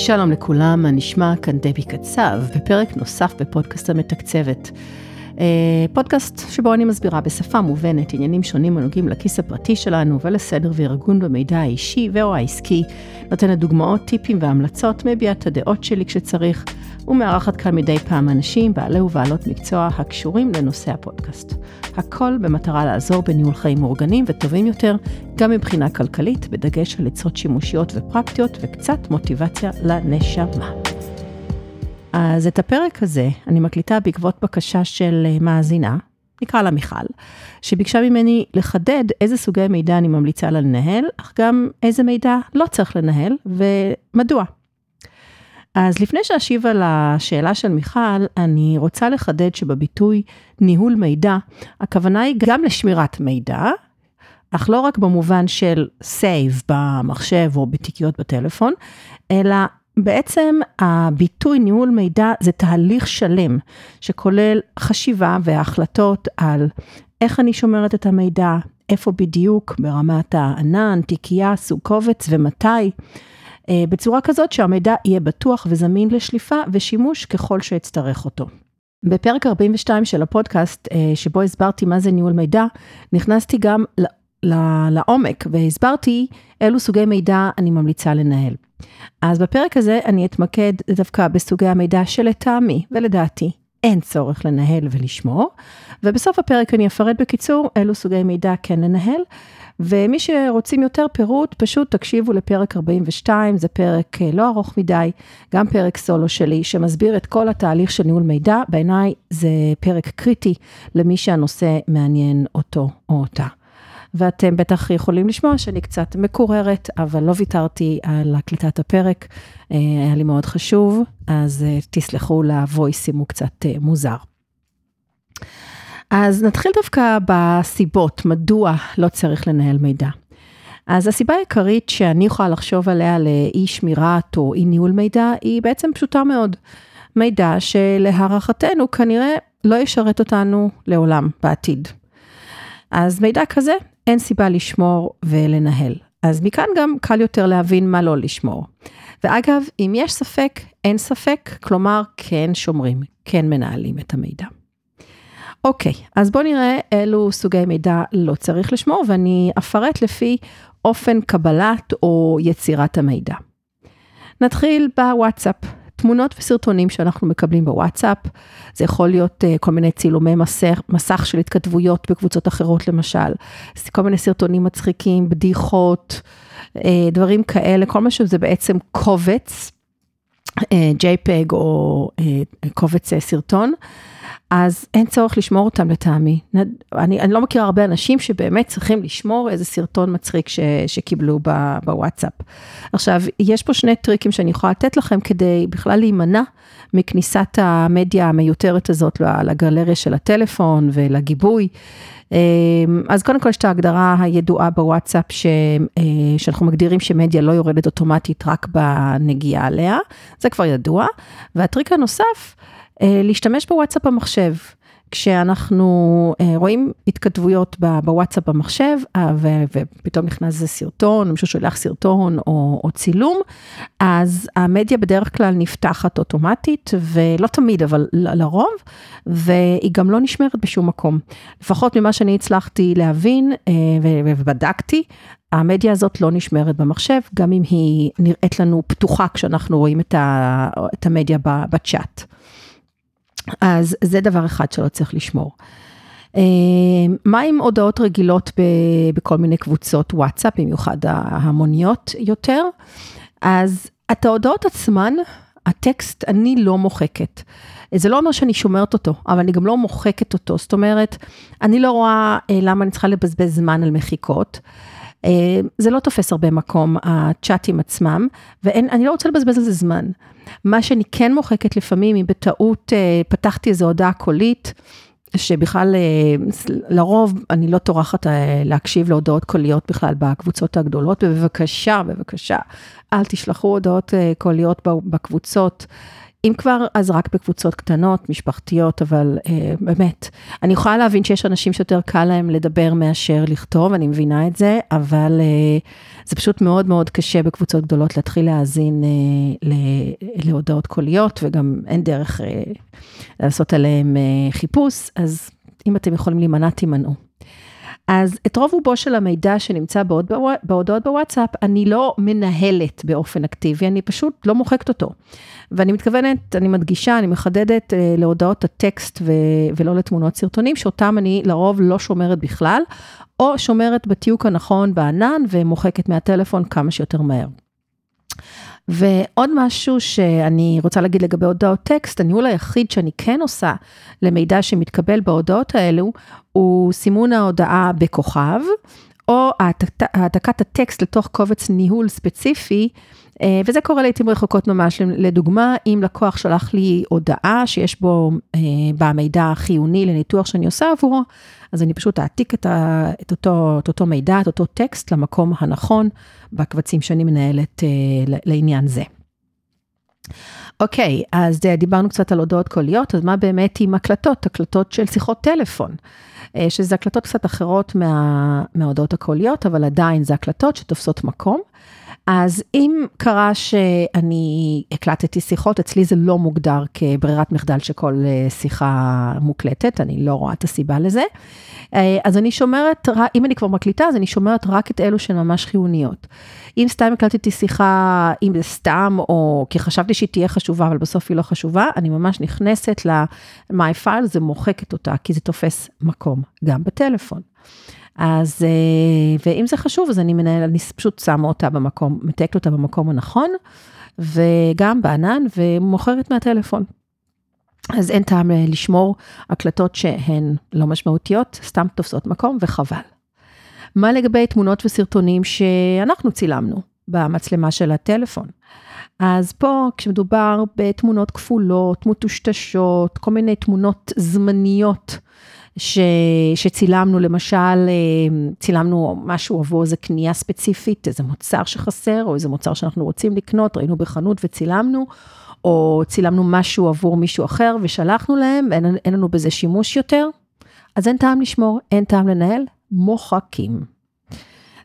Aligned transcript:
שלום 0.00 0.30
לכולם, 0.30 0.82
מה 0.82 0.90
נשמע? 0.90 1.34
כאן 1.42 1.58
דבי 1.58 1.82
קצב, 1.82 2.40
בפרק 2.56 2.96
נוסף 2.96 3.34
בפודקאסט 3.38 3.90
המתקצבת. 3.90 4.70
אה, 5.40 5.44
פודקאסט 5.92 6.42
שבו 6.50 6.74
אני 6.74 6.84
מסבירה 6.84 7.20
בשפה 7.20 7.60
מובנת 7.60 8.12
עניינים 8.14 8.42
שונים 8.42 8.78
הנוגעים 8.78 9.08
לכיס 9.08 9.38
הפרטי 9.38 9.76
שלנו 9.76 10.20
ולסדר 10.20 10.70
וארגון 10.74 11.18
במידע 11.18 11.58
האישי 11.58 12.08
ו/או 12.12 12.34
העסקי, 12.34 12.82
נותנת 13.30 13.58
דוגמאות, 13.58 14.04
טיפים 14.04 14.38
והמלצות, 14.40 15.04
מביעה 15.04 15.32
את 15.32 15.46
הדעות 15.46 15.84
שלי 15.84 16.04
כשצריך, 16.04 16.64
ומארחת 17.08 17.56
כאן 17.56 17.74
מדי 17.74 17.98
פעם 17.98 18.28
אנשים, 18.28 18.74
בעלי 18.74 19.00
ובעלות 19.00 19.46
מקצוע 19.46 19.88
הקשורים 19.98 20.52
לנושא 20.56 20.90
הפודקאסט. 20.90 21.54
הכל 21.96 22.36
במטרה 22.40 22.84
לעזור 22.84 23.22
בניהול 23.22 23.54
חיים 23.54 23.80
מאורגנים 23.80 24.24
וטובים 24.28 24.66
יותר, 24.66 24.96
גם 25.36 25.50
מבחינה 25.50 25.90
כלכלית, 25.90 26.48
בדגש 26.48 27.00
על 27.00 27.06
עצות 27.06 27.36
שימושיות 27.36 27.92
ופרקטיות 27.94 28.58
וקצת 28.60 29.10
מוטיבציה 29.10 29.70
לנשמה. 29.82 30.72
אז 32.12 32.46
את 32.46 32.58
הפרק 32.58 33.02
הזה 33.02 33.28
אני 33.46 33.60
מקליטה 33.60 34.00
בעקבות 34.00 34.36
בקשה 34.42 34.84
של 34.84 35.26
אה, 35.26 35.36
מאזינה, 35.40 35.96
נקרא 36.42 36.62
לה 36.62 36.70
מיכל, 36.70 37.06
שביקשה 37.62 38.00
ממני 38.00 38.44
לחדד 38.54 39.04
איזה 39.20 39.36
סוגי 39.36 39.68
מידע 39.68 39.98
אני 39.98 40.08
ממליצה 40.08 40.50
לה 40.50 40.60
לנהל, 40.60 41.04
אך 41.16 41.32
גם 41.38 41.68
איזה 41.82 42.02
מידע 42.02 42.36
לא 42.54 42.64
צריך 42.70 42.96
לנהל 42.96 43.32
ומדוע. 43.46 44.44
אז 45.74 45.98
לפני 45.98 46.20
שאשיב 46.22 46.66
על 46.66 46.82
השאלה 46.84 47.54
של 47.54 47.68
מיכל, 47.68 48.24
אני 48.36 48.78
רוצה 48.78 49.08
לחדד 49.08 49.54
שבביטוי 49.54 50.22
ניהול 50.60 50.94
מידע, 50.94 51.36
הכוונה 51.80 52.20
היא 52.20 52.34
גם 52.38 52.64
לשמירת 52.64 53.20
מידע, 53.20 53.70
אך 54.50 54.70
לא 54.70 54.80
רק 54.80 54.98
במובן 54.98 55.48
של 55.48 55.88
save 56.02 56.62
במחשב 56.68 57.50
או 57.56 57.66
בתיקיות 57.66 58.20
בטלפון, 58.20 58.72
אלא 59.30 59.56
בעצם 59.96 60.54
הביטוי 60.78 61.58
ניהול 61.58 61.90
מידע 61.90 62.32
זה 62.40 62.52
תהליך 62.52 63.06
שלם 63.06 63.58
שכולל 64.00 64.60
חשיבה 64.78 65.38
והחלטות 65.44 66.28
על 66.36 66.68
איך 67.20 67.40
אני 67.40 67.52
שומרת 67.52 67.94
את 67.94 68.06
המידע, 68.06 68.56
איפה 68.88 69.12
בדיוק 69.12 69.74
ברמת 69.78 70.34
הענן, 70.34 71.00
תיקייה, 71.06 71.56
סוג 71.56 71.80
קובץ 71.82 72.26
ומתי, 72.30 72.90
בצורה 73.88 74.20
כזאת 74.20 74.52
שהמידע 74.52 74.94
יהיה 75.04 75.20
בטוח 75.20 75.66
וזמין 75.70 76.08
לשליפה 76.10 76.56
ושימוש 76.72 77.24
ככל 77.24 77.60
שאצטרך 77.60 78.24
אותו. 78.24 78.46
בפרק 79.02 79.46
42 79.46 80.04
של 80.04 80.22
הפודקאסט, 80.22 80.88
אה, 80.92 81.12
שבו 81.14 81.42
הסברתי 81.42 81.86
מה 81.86 82.00
זה 82.00 82.10
ניהול 82.10 82.32
מידע, 82.32 82.64
נכנסתי 83.12 83.58
גם 83.60 83.84
לעומק 84.90 85.44
והסברתי 85.50 86.26
אילו 86.60 86.80
סוגי 86.80 87.04
מידע 87.04 87.50
אני 87.58 87.70
ממליצה 87.70 88.14
לנהל. 88.14 88.54
אז 89.22 89.38
בפרק 89.38 89.76
הזה 89.76 90.00
אני 90.04 90.26
אתמקד 90.26 90.72
דווקא 90.90 91.28
בסוגי 91.28 91.66
המידע 91.66 92.06
שלטעמי 92.06 92.84
ולדעתי 92.90 93.50
אין 93.84 94.00
צורך 94.00 94.44
לנהל 94.44 94.88
ולשמור, 94.90 95.50
ובסוף 96.02 96.38
הפרק 96.38 96.74
אני 96.74 96.86
אפרט 96.86 97.16
בקיצור 97.20 97.70
אילו 97.76 97.94
סוגי 97.94 98.22
מידע 98.22 98.54
כן 98.62 98.80
לנהל, 98.80 99.20
ומי 99.82 100.18
שרוצים 100.18 100.82
יותר 100.82 101.06
פירוט, 101.12 101.54
פשוט 101.54 101.90
תקשיבו 101.90 102.32
לפרק 102.32 102.76
42, 102.76 103.56
זה 103.56 103.68
פרק 103.68 104.22
אה, 104.22 104.30
לא 104.32 104.48
ארוך 104.48 104.78
מדי, 104.78 105.10
גם 105.54 105.66
פרק 105.68 105.96
סולו 105.96 106.28
שלי, 106.28 106.64
שמסביר 106.64 107.16
את 107.16 107.26
כל 107.26 107.48
התהליך 107.48 107.90
של 107.90 108.02
ניהול 108.04 108.22
מידע, 108.22 108.56
בעיניי 108.68 109.14
זה 109.30 109.48
פרק 109.80 110.08
קריטי 110.08 110.54
למי 110.94 111.16
שהנושא 111.16 111.78
מעניין 111.88 112.46
אותו 112.54 112.88
או 113.08 113.20
אותה. 113.20 113.46
ואתם 114.14 114.56
בטח 114.56 114.90
יכולים 114.90 115.28
לשמוע 115.28 115.58
שאני 115.58 115.80
קצת 115.80 116.16
מקוררת, 116.16 116.90
אבל 116.98 117.22
לא 117.22 117.32
ויתרתי 117.36 117.98
על 118.02 118.34
הקלטת 118.34 118.78
הפרק, 118.78 119.28
אה, 119.72 119.76
היה 120.04 120.14
לי 120.14 120.22
מאוד 120.22 120.44
חשוב, 120.44 121.02
אז 121.26 121.62
אה, 121.62 121.78
תסלחו 121.90 122.42
לוויס 122.42 123.08
אם 123.08 123.18
הוא 123.18 123.26
קצת 123.26 123.66
מוזר. 123.80 124.16
אז 126.10 126.42
נתחיל 126.42 126.72
דווקא 126.74 127.18
בסיבות, 127.28 128.24
מדוע 128.24 128.74
לא 128.98 129.08
צריך 129.08 129.48
לנהל 129.48 129.78
מידע. 129.78 130.08
אז 130.86 131.06
הסיבה 131.06 131.34
העיקרית 131.34 131.88
שאני 131.88 132.26
יכולה 132.26 132.48
לחשוב 132.48 132.88
עליה 132.88 133.18
לאי 133.18 133.66
שמירת 133.66 134.36
או 134.36 134.54
אי 134.54 134.64
ניהול 134.64 134.90
מידע, 134.90 135.32
היא 135.42 135.62
בעצם 135.62 135.90
פשוטה 135.94 136.24
מאוד. 136.24 136.56
מידע 137.16 137.54
שלהערכתנו 137.58 138.90
כנראה 138.90 139.34
לא 139.64 139.76
ישרת 139.76 140.18
אותנו 140.20 140.70
לעולם 140.86 141.28
בעתיד. 141.42 141.88
אז 142.90 143.20
מידע 143.20 143.46
כזה 143.46 143.72
אין 144.06 144.18
סיבה 144.18 144.48
לשמור 144.48 145.14
ולנהל. 145.24 145.94
אז 146.22 146.40
מכאן 146.42 146.66
גם 146.76 146.94
קל 147.00 147.20
יותר 147.20 147.46
להבין 147.46 147.90
מה 147.90 148.02
לא 148.02 148.16
לשמור. 148.16 148.66
ואגב, 149.24 149.62
אם 149.80 149.92
יש 149.96 150.12
ספק, 150.12 150.60
אין 150.84 150.98
ספק, 150.98 151.50
כלומר 151.62 152.02
כן 152.16 152.50
שומרים, 152.54 153.00
כן 153.24 153.48
מנהלים 153.48 153.98
את 153.98 154.14
המידע. 154.14 154.46
אוקיי, 155.64 155.92
אז 156.16 156.30
בואו 156.30 156.44
נראה 156.44 156.78
אילו 156.92 157.32
סוגי 157.32 157.64
מידע 157.66 158.02
לא 158.12 158.34
צריך 158.34 158.72
לשמור, 158.72 159.04
ואני 159.08 159.50
אפרט 159.58 160.02
לפי 160.02 160.36
אופן 160.84 161.20
קבלת 161.20 161.92
או 162.02 162.38
יצירת 162.40 162.98
המידע. 162.98 163.34
נתחיל 164.40 164.88
בוואטסאפ. 164.96 165.56
תמונות 165.96 166.34
וסרטונים 166.38 166.90
שאנחנו 166.90 167.26
מקבלים 167.26 167.64
בוואטסאפ, 167.64 168.18
זה 168.74 168.84
יכול 168.84 169.08
להיות 169.08 169.44
uh, 169.44 169.58
כל 169.58 169.70
מיני 169.70 169.92
צילומי 169.92 170.34
מסך, 170.34 170.80
מסך 170.88 171.26
של 171.26 171.38
התכתבויות 171.38 172.10
בקבוצות 172.10 172.48
אחרות 172.48 172.88
למשל, 172.88 173.32
כל 173.92 174.02
מיני 174.02 174.18
סרטונים 174.18 174.64
מצחיקים, 174.64 175.28
בדיחות, 175.28 176.20
uh, 176.78 176.80
דברים 177.12 177.42
כאלה, 177.42 177.86
כל 177.86 178.00
מה 178.00 178.10
שזה 178.10 178.38
בעצם 178.38 178.76
קובץ, 178.92 179.72
uh, 180.60 180.64
JPEG 181.02 181.52
או 181.52 182.08
uh, 182.20 182.68
קובץ 182.74 183.12
uh, 183.12 183.20
סרטון. 183.20 183.72
אז 184.50 184.86
אין 184.94 185.06
צורך 185.06 185.38
לשמור 185.38 185.64
אותם 185.64 185.90
לטעמי. 185.90 186.40
אני, 186.94 187.20
אני 187.20 187.32
לא 187.32 187.40
מכירה 187.40 187.64
הרבה 187.64 187.84
אנשים 187.84 188.18
שבאמת 188.18 188.66
צריכים 188.66 189.02
לשמור 189.02 189.50
איזה 189.50 189.64
סרטון 189.64 190.14
מצחיק 190.14 190.48
ש, 190.48 190.60
שקיבלו 190.86 191.38
בוואטסאפ. 191.84 192.32
עכשיו, 192.92 193.22
יש 193.38 193.62
פה 193.62 193.74
שני 193.74 193.96
טריקים 193.96 194.32
שאני 194.32 194.50
יכולה 194.50 194.70
לתת 194.70 194.96
לכם 194.96 195.20
כדי 195.20 195.66
בכלל 195.70 196.00
להימנע 196.00 196.42
מכניסת 196.94 197.58
המדיה 197.58 198.28
המיותרת 198.28 198.90
הזאת 198.90 199.20
לגלריה 199.44 199.94
של 199.94 200.14
הטלפון 200.14 200.90
ולגיבוי. 200.92 201.68
אמ, 202.32 203.02
אז 203.08 203.22
קודם 203.22 203.40
כל 203.40 203.48
יש 203.48 203.56
את 203.56 203.64
ההגדרה 203.64 204.16
הידועה 204.20 204.70
בוואטסאפ 204.70 205.24
ש, 205.28 205.46
אה, 205.98 206.02
שאנחנו 206.38 206.66
מגדירים 206.66 207.00
שמדיה 207.00 207.40
לא 207.40 207.52
יורדת 207.52 207.86
אוטומטית 207.86 208.44
רק 208.46 208.66
בנגיעה 208.68 209.66
עליה, 209.66 209.98
זה 210.40 210.50
כבר 210.50 210.64
ידוע. 210.64 211.06
והטריק 211.54 211.92
הנוסף, 211.92 212.56
להשתמש 213.00 213.66
בוואטסאפ 213.66 214.06
במחשב. 214.06 214.54
כשאנחנו 215.10 216.34
אה, 216.40 216.52
רואים 216.56 216.92
התכתבויות 217.06 217.76
בוואטסאפ 218.04 218.48
במחשב, 218.48 218.96
אה, 219.16 219.32
ופתאום 219.70 220.26
נכנס 220.26 220.54
איזה 220.54 220.66
סרטון, 220.66 221.30
מישהו 221.30 221.46
שולח 221.46 221.76
סרטון 221.76 222.38
או, 222.38 222.80
או 222.84 222.90
צילום, 222.90 223.40
אז 224.00 224.48
המדיה 224.56 224.98
בדרך 224.98 225.36
כלל 225.36 225.54
נפתחת 225.54 226.18
אוטומטית, 226.18 226.90
ולא 227.00 227.46
תמיד, 227.46 227.82
אבל 227.82 228.06
לרוב, 228.12 228.70
והיא 229.26 229.90
גם 229.92 230.10
לא 230.10 230.20
נשמרת 230.20 230.56
בשום 230.62 230.86
מקום. 230.86 231.18
לפחות 231.60 231.96
ממה 231.96 232.12
שאני 232.12 232.34
הצלחתי 232.34 232.94
להבין 232.96 233.52
ובדקתי, 234.24 235.02
המדיה 235.52 235.92
הזאת 235.92 236.20
לא 236.20 236.30
נשמרת 236.30 236.76
במחשב, 236.76 237.20
גם 237.34 237.52
אם 237.52 237.62
היא 237.70 238.10
נראית 238.18 238.60
לנו 238.60 238.82
פתוחה 238.86 239.26
כשאנחנו 239.34 239.78
רואים 239.78 240.00
את 240.94 241.06
המדיה 241.06 241.38
בצ'אט. 241.42 242.24
אז 243.60 243.96
זה 244.04 244.20
דבר 244.20 244.46
אחד 244.46 244.72
שלא 244.72 244.88
צריך 244.88 245.14
לשמור. 245.14 245.52
אה, 246.36 246.42
מה 247.24 247.40
עם 247.40 247.60
הודעות 247.60 248.00
רגילות 248.00 248.52
בכל 249.14 249.38
מיני 249.38 249.56
קבוצות 249.56 250.14
וואטסאפ, 250.14 250.60
במיוחד 250.60 250.96
ההמוניות 251.06 252.14
יותר? 252.18 252.64
אז 253.42 253.90
את 254.12 254.24
ההודעות 254.24 254.66
עצמן, 254.66 255.14
הטקסט, 255.66 256.24
אני 256.28 256.56
לא 256.56 256.78
מוחקת. 256.78 257.42
זה 257.94 258.08
לא 258.08 258.18
אומר 258.18 258.32
שאני 258.32 258.54
שומרת 258.54 258.92
אותו, 258.92 259.14
אבל 259.28 259.38
אני 259.38 259.52
גם 259.52 259.66
לא 259.66 259.76
מוחקת 259.76 260.32
אותו. 260.32 260.58
זאת 260.58 260.72
אומרת, 260.72 261.16
אני 261.62 261.80
לא 261.80 261.92
רואה 261.92 262.38
אה, 262.50 262.58
למה 262.62 262.84
אני 262.84 262.90
צריכה 262.90 263.08
לבזבז 263.08 263.54
זמן 263.54 263.82
על 263.82 263.90
מחיקות. 263.90 264.60
אה, 265.24 265.60
זה 265.78 265.90
לא 265.90 266.00
תופס 266.00 266.32
הרבה 266.32 266.50
מקום, 266.50 266.96
הצ'אטים 267.02 267.80
עצמם, 267.80 268.28
ואני 268.64 269.04
לא 269.04 269.10
רוצה 269.10 269.28
לבזבז 269.28 269.58
על 269.58 269.64
זה 269.64 269.72
זמן. 269.72 270.06
מה 270.64 270.82
שאני 270.82 271.04
כן 271.12 271.34
מוחקת 271.34 271.76
לפעמים, 271.76 272.16
אם 272.16 272.26
בטעות 272.28 272.92
אה, 272.92 273.22
פתחתי 273.28 273.70
איזו 273.70 273.86
הודעה 273.86 274.12
קולית, 274.12 274.74
שבכלל 275.36 275.94
אה, 275.94 276.44
לרוב 276.88 277.34
אני 277.50 277.68
לא 277.68 277.78
טורחת 277.78 278.26
להקשיב 278.64 279.10
להודעות 279.10 279.44
קוליות 279.44 279.84
בכלל 279.90 280.14
בקבוצות 280.18 280.76
הגדולות, 280.76 281.24
ובבקשה, 281.24 282.02
בבקשה, 282.02 282.58
אל 283.12 283.24
תשלחו 283.24 283.68
הודעות 283.68 284.14
קוליות 284.38 284.82
בקבוצות. 284.84 285.86
אם 286.44 286.52
כבר, 286.58 286.86
אז 286.94 287.10
רק 287.10 287.34
בקבוצות 287.34 287.74
קטנות, 287.74 288.28
משפחתיות, 288.30 289.02
אבל 289.02 289.38
אה, 289.48 289.74
באמת, 289.80 290.28
אני 290.62 290.72
יכולה 290.72 290.96
להבין 290.98 291.24
שיש 291.24 291.46
אנשים 291.46 291.72
שיותר 291.72 292.00
קל 292.06 292.24
להם 292.24 292.50
לדבר 292.50 292.94
מאשר 292.94 293.44
לכתוב, 293.48 293.92
אני 293.92 294.06
מבינה 294.06 294.46
את 294.46 294.56
זה, 294.56 294.78
אבל 294.90 295.40
אה, 295.40 295.78
זה 296.24 296.36
פשוט 296.36 296.60
מאוד 296.60 296.86
מאוד 296.86 297.10
קשה 297.10 297.42
בקבוצות 297.42 297.84
גדולות 297.84 298.16
להתחיל 298.16 298.44
להאזין 298.44 299.04
אה, 299.04 299.68
להודעות 300.44 300.86
קוליות, 300.86 301.40
וגם 301.42 301.80
אין 301.86 302.04
דרך 302.04 302.40
אה, 302.40 302.62
לעשות 303.40 303.72
עליהם 303.72 304.16
אה, 304.16 304.52
חיפוש, 304.52 305.10
אז 305.16 305.50
אם 305.86 305.96
אתם 305.96 306.14
יכולים 306.14 306.38
להימנע, 306.38 306.70
תימנעו. 306.70 307.14
אז 308.12 308.38
את 308.46 308.56
רוב 308.56 308.70
רובו 308.72 308.96
של 308.96 309.14
המידע 309.14 309.58
שנמצא 309.58 310.02
בהודעות 310.62 311.02
בוואטסאפ, 311.04 311.50
אני 311.62 311.84
לא 311.84 312.14
מנהלת 312.18 313.04
באופן 313.04 313.44
אקטיבי, 313.44 313.86
אני 313.86 314.02
פשוט 314.02 314.46
לא 314.46 314.54
מוחקת 314.54 314.88
אותו. 314.88 315.10
ואני 315.72 315.92
מתכוונת, 315.92 316.56
אני 316.56 316.68
מדגישה, 316.68 317.18
אני 317.18 317.26
מחדדת 317.26 317.94
אה, 317.94 318.14
להודעות 318.18 318.64
הטקסט 318.64 319.18
ו- 319.22 319.32
ולא 319.76 319.94
לתמונות 319.94 320.36
סרטונים, 320.36 320.76
שאותם 320.76 321.18
אני 321.18 321.42
לרוב 321.44 321.80
לא 321.80 321.98
שומרת 321.98 322.38
בכלל, 322.38 322.82
או 323.40 323.58
שומרת 323.58 324.06
בתיוק 324.06 324.46
הנכון 324.46 324.94
בענן 324.94 325.42
ומוחקת 325.50 326.08
מהטלפון 326.08 326.64
כמה 326.64 326.90
שיותר 326.90 327.22
מהר. 327.22 327.46
ועוד 328.90 329.50
משהו 329.54 330.00
שאני 330.00 330.80
רוצה 330.82 331.00
להגיד 331.00 331.22
לגבי 331.22 331.46
הודעות 331.46 331.78
טקסט, 331.82 332.20
הניהול 332.20 332.46
היחיד 332.46 332.90
שאני 332.90 333.10
כן 333.18 333.38
עושה 333.42 333.74
למידע 334.22 334.62
שמתקבל 334.62 335.20
בהודעות 335.20 335.74
האלו, 335.74 336.12
הוא 336.52 336.92
סימון 336.92 337.32
ההודעה 337.32 337.92
בכוכב, 337.98 338.60
או 339.30 339.50
העתקת 340.14 340.60
הטקסט 340.60 341.02
לתוך 341.02 341.26
קובץ 341.26 341.70
ניהול 341.70 342.08
ספציפי, 342.08 342.88
אה, 343.42 343.60
וזה 343.66 343.80
קורה 343.80 344.02
לעיתים 344.02 344.28
רחוקות 344.28 344.68
ממש. 344.68 345.00
לדוגמה, 345.00 345.76
אם 345.86 346.00
לקוח 346.04 346.36
שלח 346.36 346.74
לי 346.74 347.04
הודעה 347.08 347.62
שיש 347.66 348.00
בו, 348.00 348.30
אה, 348.54 348.60
בה 348.98 349.12
מידע 349.12 349.52
חיוני 349.54 350.06
לניתוח 350.06 350.46
שאני 350.46 350.66
עושה 350.66 350.92
עבורו, 350.92 351.22
אז 351.72 351.82
אני 351.82 351.94
פשוט 351.94 352.18
אעתיק 352.18 352.54
את, 352.54 352.66
ה, 352.66 353.10
את, 353.22 353.30
אותו, 353.30 353.78
את 353.78 353.88
אותו 353.88 354.06
מידע, 354.06 354.40
את 354.40 354.46
אותו 354.46 354.66
טקסט 354.66 355.12
למקום 355.12 355.52
הנכון 355.58 356.08
בקבצים 356.52 357.00
שאני 357.00 357.24
מנהלת 357.24 357.82
אה, 357.84 358.38
לעניין 358.46 358.86
זה. 358.86 359.02
אוקיי, 360.80 361.22
אז 361.32 361.60
דיברנו 361.78 362.08
קצת 362.08 362.32
על 362.32 362.38
הודעות 362.38 362.68
קוליות, 362.68 363.14
אז 363.14 363.24
מה 363.24 363.36
באמת 363.36 363.80
עם 363.80 363.94
הקלטות, 363.94 364.46
הקלטות 364.46 364.92
של 364.92 365.06
שיחות 365.06 365.40
טלפון, 365.40 365.96
שזה 366.68 366.94
הקלטות 366.94 367.24
קצת 367.24 367.46
אחרות 367.46 367.94
מה, 367.94 368.62
מההודעות 368.74 369.12
הקוליות, 369.12 369.66
אבל 369.66 369.84
עדיין 369.84 370.24
זה 370.24 370.34
הקלטות 370.34 370.76
שתופסות 370.76 371.24
מקום. 371.24 371.60
אז 372.26 372.62
אם 372.74 373.06
קרה 373.16 373.54
שאני 373.54 374.82
הקלטתי 374.92 375.40
שיחות, 375.40 375.80
אצלי 375.80 376.04
זה 376.04 376.16
לא 376.16 376.38
מוגדר 376.38 376.84
כברירת 376.94 377.52
מחדל 377.52 377.78
שכל 377.78 378.22
אה, 378.26 378.50
שיחה 378.50 379.32
מוקלטת, 379.40 380.00
אני 380.00 380.24
לא 380.24 380.34
רואה 380.34 380.52
את 380.52 380.64
הסיבה 380.64 380.98
לזה. 380.98 381.22
אה, 381.94 382.18
אז 382.24 382.36
אני 382.36 382.50
שומרת, 382.50 383.08
אם 383.34 383.44
אני 383.44 383.54
כבר 383.54 383.68
מקליטה, 383.68 384.04
אז 384.04 384.16
אני 384.16 384.26
שומרת 384.26 384.66
רק 384.66 384.90
את 384.90 385.00
אלו 385.00 385.18
שהן 385.18 385.36
ממש 385.36 385.66
חיוניות. 385.66 386.26
אם 386.78 386.86
סתם 386.88 387.10
הקלטתי 387.12 387.50
שיחה, 387.50 388.32
אם 388.42 388.52
זה 388.56 388.62
סתם, 388.62 389.16
או 389.18 389.66
כי 389.70 389.78
חשבתי 389.78 390.14
שהיא 390.14 390.28
תהיה 390.28 390.48
חשובה, 390.48 390.86
אבל 390.86 390.98
בסוף 390.98 391.26
היא 391.30 391.36
לא 391.36 391.42
חשובה, 391.42 391.86
אני 391.96 392.08
ממש 392.08 392.40
נכנסת 392.40 393.00
ל-my 393.04 394.04
file, 394.04 394.26
ומוחקת 394.34 394.92
אותה, 394.92 395.14
כי 395.24 395.32
זה 395.32 395.40
תופס 395.40 395.90
מקום, 396.00 396.42
גם 396.64 396.84
בטלפון. 396.84 397.40
אז, 398.20 398.62
אה, 398.62 399.36
ואם 399.46 399.66
זה 399.66 399.76
חשוב, 399.76 400.10
אז 400.10 400.18
אני 400.18 400.34
מנהל, 400.34 400.62
אני 400.62 400.78
פשוט 400.78 401.18
שמה 401.18 401.48
אותה 401.48 401.70
במקום, 401.70 402.20
מתקת 402.22 402.54
אותה 402.54 402.70
במקום 402.70 403.10
הנכון, 403.10 403.50
וגם 404.18 405.02
בענן, 405.02 405.42
ומוכרת 405.56 406.32
מהטלפון. 406.32 406.84
אז 407.98 408.10
אין 408.10 408.22
טעם 408.22 408.50
אה, 408.50 408.64
לשמור 408.68 409.16
הקלטות 409.50 409.94
שהן 409.94 410.54
לא 410.72 410.86
משמעותיות, 410.86 411.60
סתם 411.62 411.86
תופסות 411.94 412.26
מקום, 412.26 412.58
וחבל. 412.60 413.00
מה 413.96 414.12
לגבי 414.12 414.46
תמונות 414.46 414.86
וסרטונים 414.86 415.44
שאנחנו 415.44 416.32
צילמנו 416.32 416.82
במצלמה 417.08 417.70
של 417.70 417.90
הטלפון? 417.90 418.46
אז 419.18 419.52
פה, 419.52 419.88
כשמדובר 419.96 420.64
בתמונות 420.76 421.30
כפולות, 421.30 422.06
מטושטשות, 422.06 423.18
כל 423.18 423.30
מיני 423.30 423.56
תמונות 423.56 424.12
זמניות, 424.16 425.18
ש, 425.76 425.98
שצילמנו, 426.54 427.18
למשל, 427.18 427.56
אה, 427.56 428.48
צילמנו 428.60 429.22
משהו 429.24 429.58
עבור 429.58 429.82
איזה 429.82 429.96
קנייה 429.96 430.32
ספציפית, 430.32 431.08
איזה 431.08 431.22
מוצר 431.22 431.64
שחסר, 431.64 432.24
או 432.24 432.34
איזה 432.34 432.48
מוצר 432.48 432.74
שאנחנו 432.74 433.04
רוצים 433.04 433.36
לקנות, 433.36 433.76
ראינו 433.76 433.96
בחנות 433.96 434.40
וצילמנו, 434.44 435.06
או 435.64 436.02
צילמנו 436.06 436.44
משהו 436.44 436.88
עבור 436.88 437.16
מישהו 437.16 437.44
אחר 437.44 437.76
ושלחנו 437.82 438.36
להם, 438.36 438.68
ואין 438.70 438.96
אין 439.04 439.14
לנו 439.14 439.28
בזה 439.28 439.50
שימוש 439.50 439.96
יותר, 439.96 440.28
אז 440.96 441.08
אין 441.08 441.16
טעם 441.16 441.40
לשמור, 441.40 441.80
אין 441.92 442.04
טעם 442.04 442.28
לנהל, 442.28 442.62
מוחקים. 442.90 443.80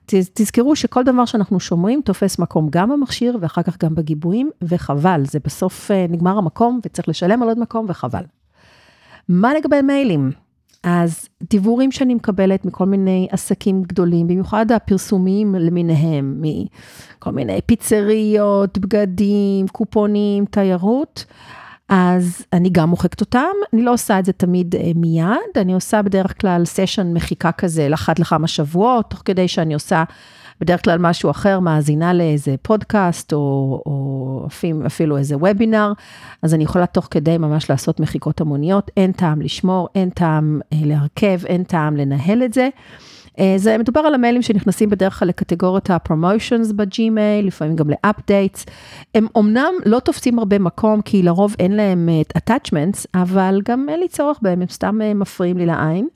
תזכרו 0.07 0.75
שכל 0.75 1.03
דבר 1.03 1.25
שאנחנו 1.25 1.59
שומרים 1.59 2.01
תופס 2.05 2.39
מקום 2.39 2.67
גם 2.69 2.89
במכשיר 2.89 3.38
ואחר 3.41 3.63
כך 3.63 3.77
גם 3.77 3.95
בגיבויים, 3.95 4.49
וחבל, 4.61 5.21
זה 5.25 5.39
בסוף 5.45 5.91
אה, 5.91 6.05
נגמר 6.09 6.38
המקום 6.38 6.79
וצריך 6.85 7.09
לשלם 7.09 7.41
על 7.41 7.47
עוד 7.47 7.59
מקום 7.59 7.85
וחבל. 7.89 8.23
מה 9.29 9.53
לגבי 9.53 9.81
מיילים? 9.81 10.44
אז 10.85 11.27
דיבורים 11.49 11.91
שאני 11.91 12.13
מקבלת 12.13 12.65
מכל 12.65 12.85
מיני 12.85 13.27
עסקים 13.31 13.83
גדולים, 13.83 14.27
במיוחד 14.27 14.71
הפרסומיים 14.71 15.55
למיניהם, 15.55 16.41
מכל 16.41 17.31
מיני 17.31 17.59
פיצריות, 17.65 18.77
בגדים, 18.77 19.67
קופונים, 19.67 20.45
תיירות, 20.45 21.25
אז 21.89 22.45
אני 22.53 22.69
גם 22.69 22.89
מוחקת 22.89 23.21
אותם, 23.21 23.53
אני 23.73 23.81
לא 23.81 23.93
עושה 23.93 24.19
את 24.19 24.25
זה 24.25 24.33
תמיד 24.33 24.75
אה, 24.75 24.91
מיד, 24.95 25.57
אני 25.57 25.73
עושה 25.73 26.01
בדרך 26.01 26.41
כלל 26.41 26.65
סשן 26.65 27.13
מחיקה 27.13 27.51
כזה 27.51 27.89
לאחת 27.89 28.19
לכמה 28.19 28.47
שבועות, 28.47 29.09
תוך 29.09 29.21
כדי 29.25 29.47
שאני 29.47 29.73
עושה 29.73 30.03
בדרך 30.61 30.83
כלל 30.83 30.97
משהו 30.99 31.31
אחר, 31.31 31.59
מאזינה 31.59 32.13
לאיזה 32.13 32.55
פודקאסט 32.61 33.33
או, 33.33 33.81
או 33.85 34.43
אפילו, 34.47 34.85
אפילו 34.85 35.17
איזה 35.17 35.37
וובינר, 35.37 35.93
אז 36.41 36.53
אני 36.53 36.63
יכולה 36.63 36.85
תוך 36.85 37.07
כדי 37.11 37.37
ממש 37.37 37.69
לעשות 37.69 37.99
מחיקות 37.99 38.41
המוניות, 38.41 38.91
אין 38.97 39.11
טעם 39.11 39.41
לשמור, 39.41 39.87
אין 39.95 40.09
טעם 40.09 40.59
אה, 40.73 40.77
להרכב, 40.85 41.45
אין 41.45 41.63
טעם 41.63 41.97
לנהל 41.97 42.43
את 42.43 42.53
זה. 42.53 42.69
אה, 43.39 43.53
זה 43.57 43.77
מדובר 43.77 43.99
על 43.99 44.13
המיילים 44.13 44.41
שנכנסים 44.41 44.89
בדרך 44.89 45.19
כלל 45.19 45.27
לקטגוריית 45.27 45.89
ה-promotions 45.89 46.73
בג'ימייל, 46.75 47.47
לפעמים 47.47 47.75
גם 47.75 47.89
ל-updates. 47.89 48.69
הם 49.15 49.27
אמנם 49.37 49.73
לא 49.85 49.99
תופסים 49.99 50.39
הרבה 50.39 50.59
מקום, 50.59 51.01
כי 51.01 51.23
לרוב 51.23 51.55
אין 51.59 51.71
להם 51.71 52.09
uh, 52.09 52.39
attachments, 52.39 53.05
אבל 53.15 53.61
גם 53.65 53.89
אין 53.89 53.99
לי 53.99 54.07
צורך 54.07 54.39
בהם, 54.41 54.61
הם 54.61 54.67
סתם 54.67 54.99
מפריעים 55.15 55.57
לי 55.57 55.65
לעין. 55.65 56.07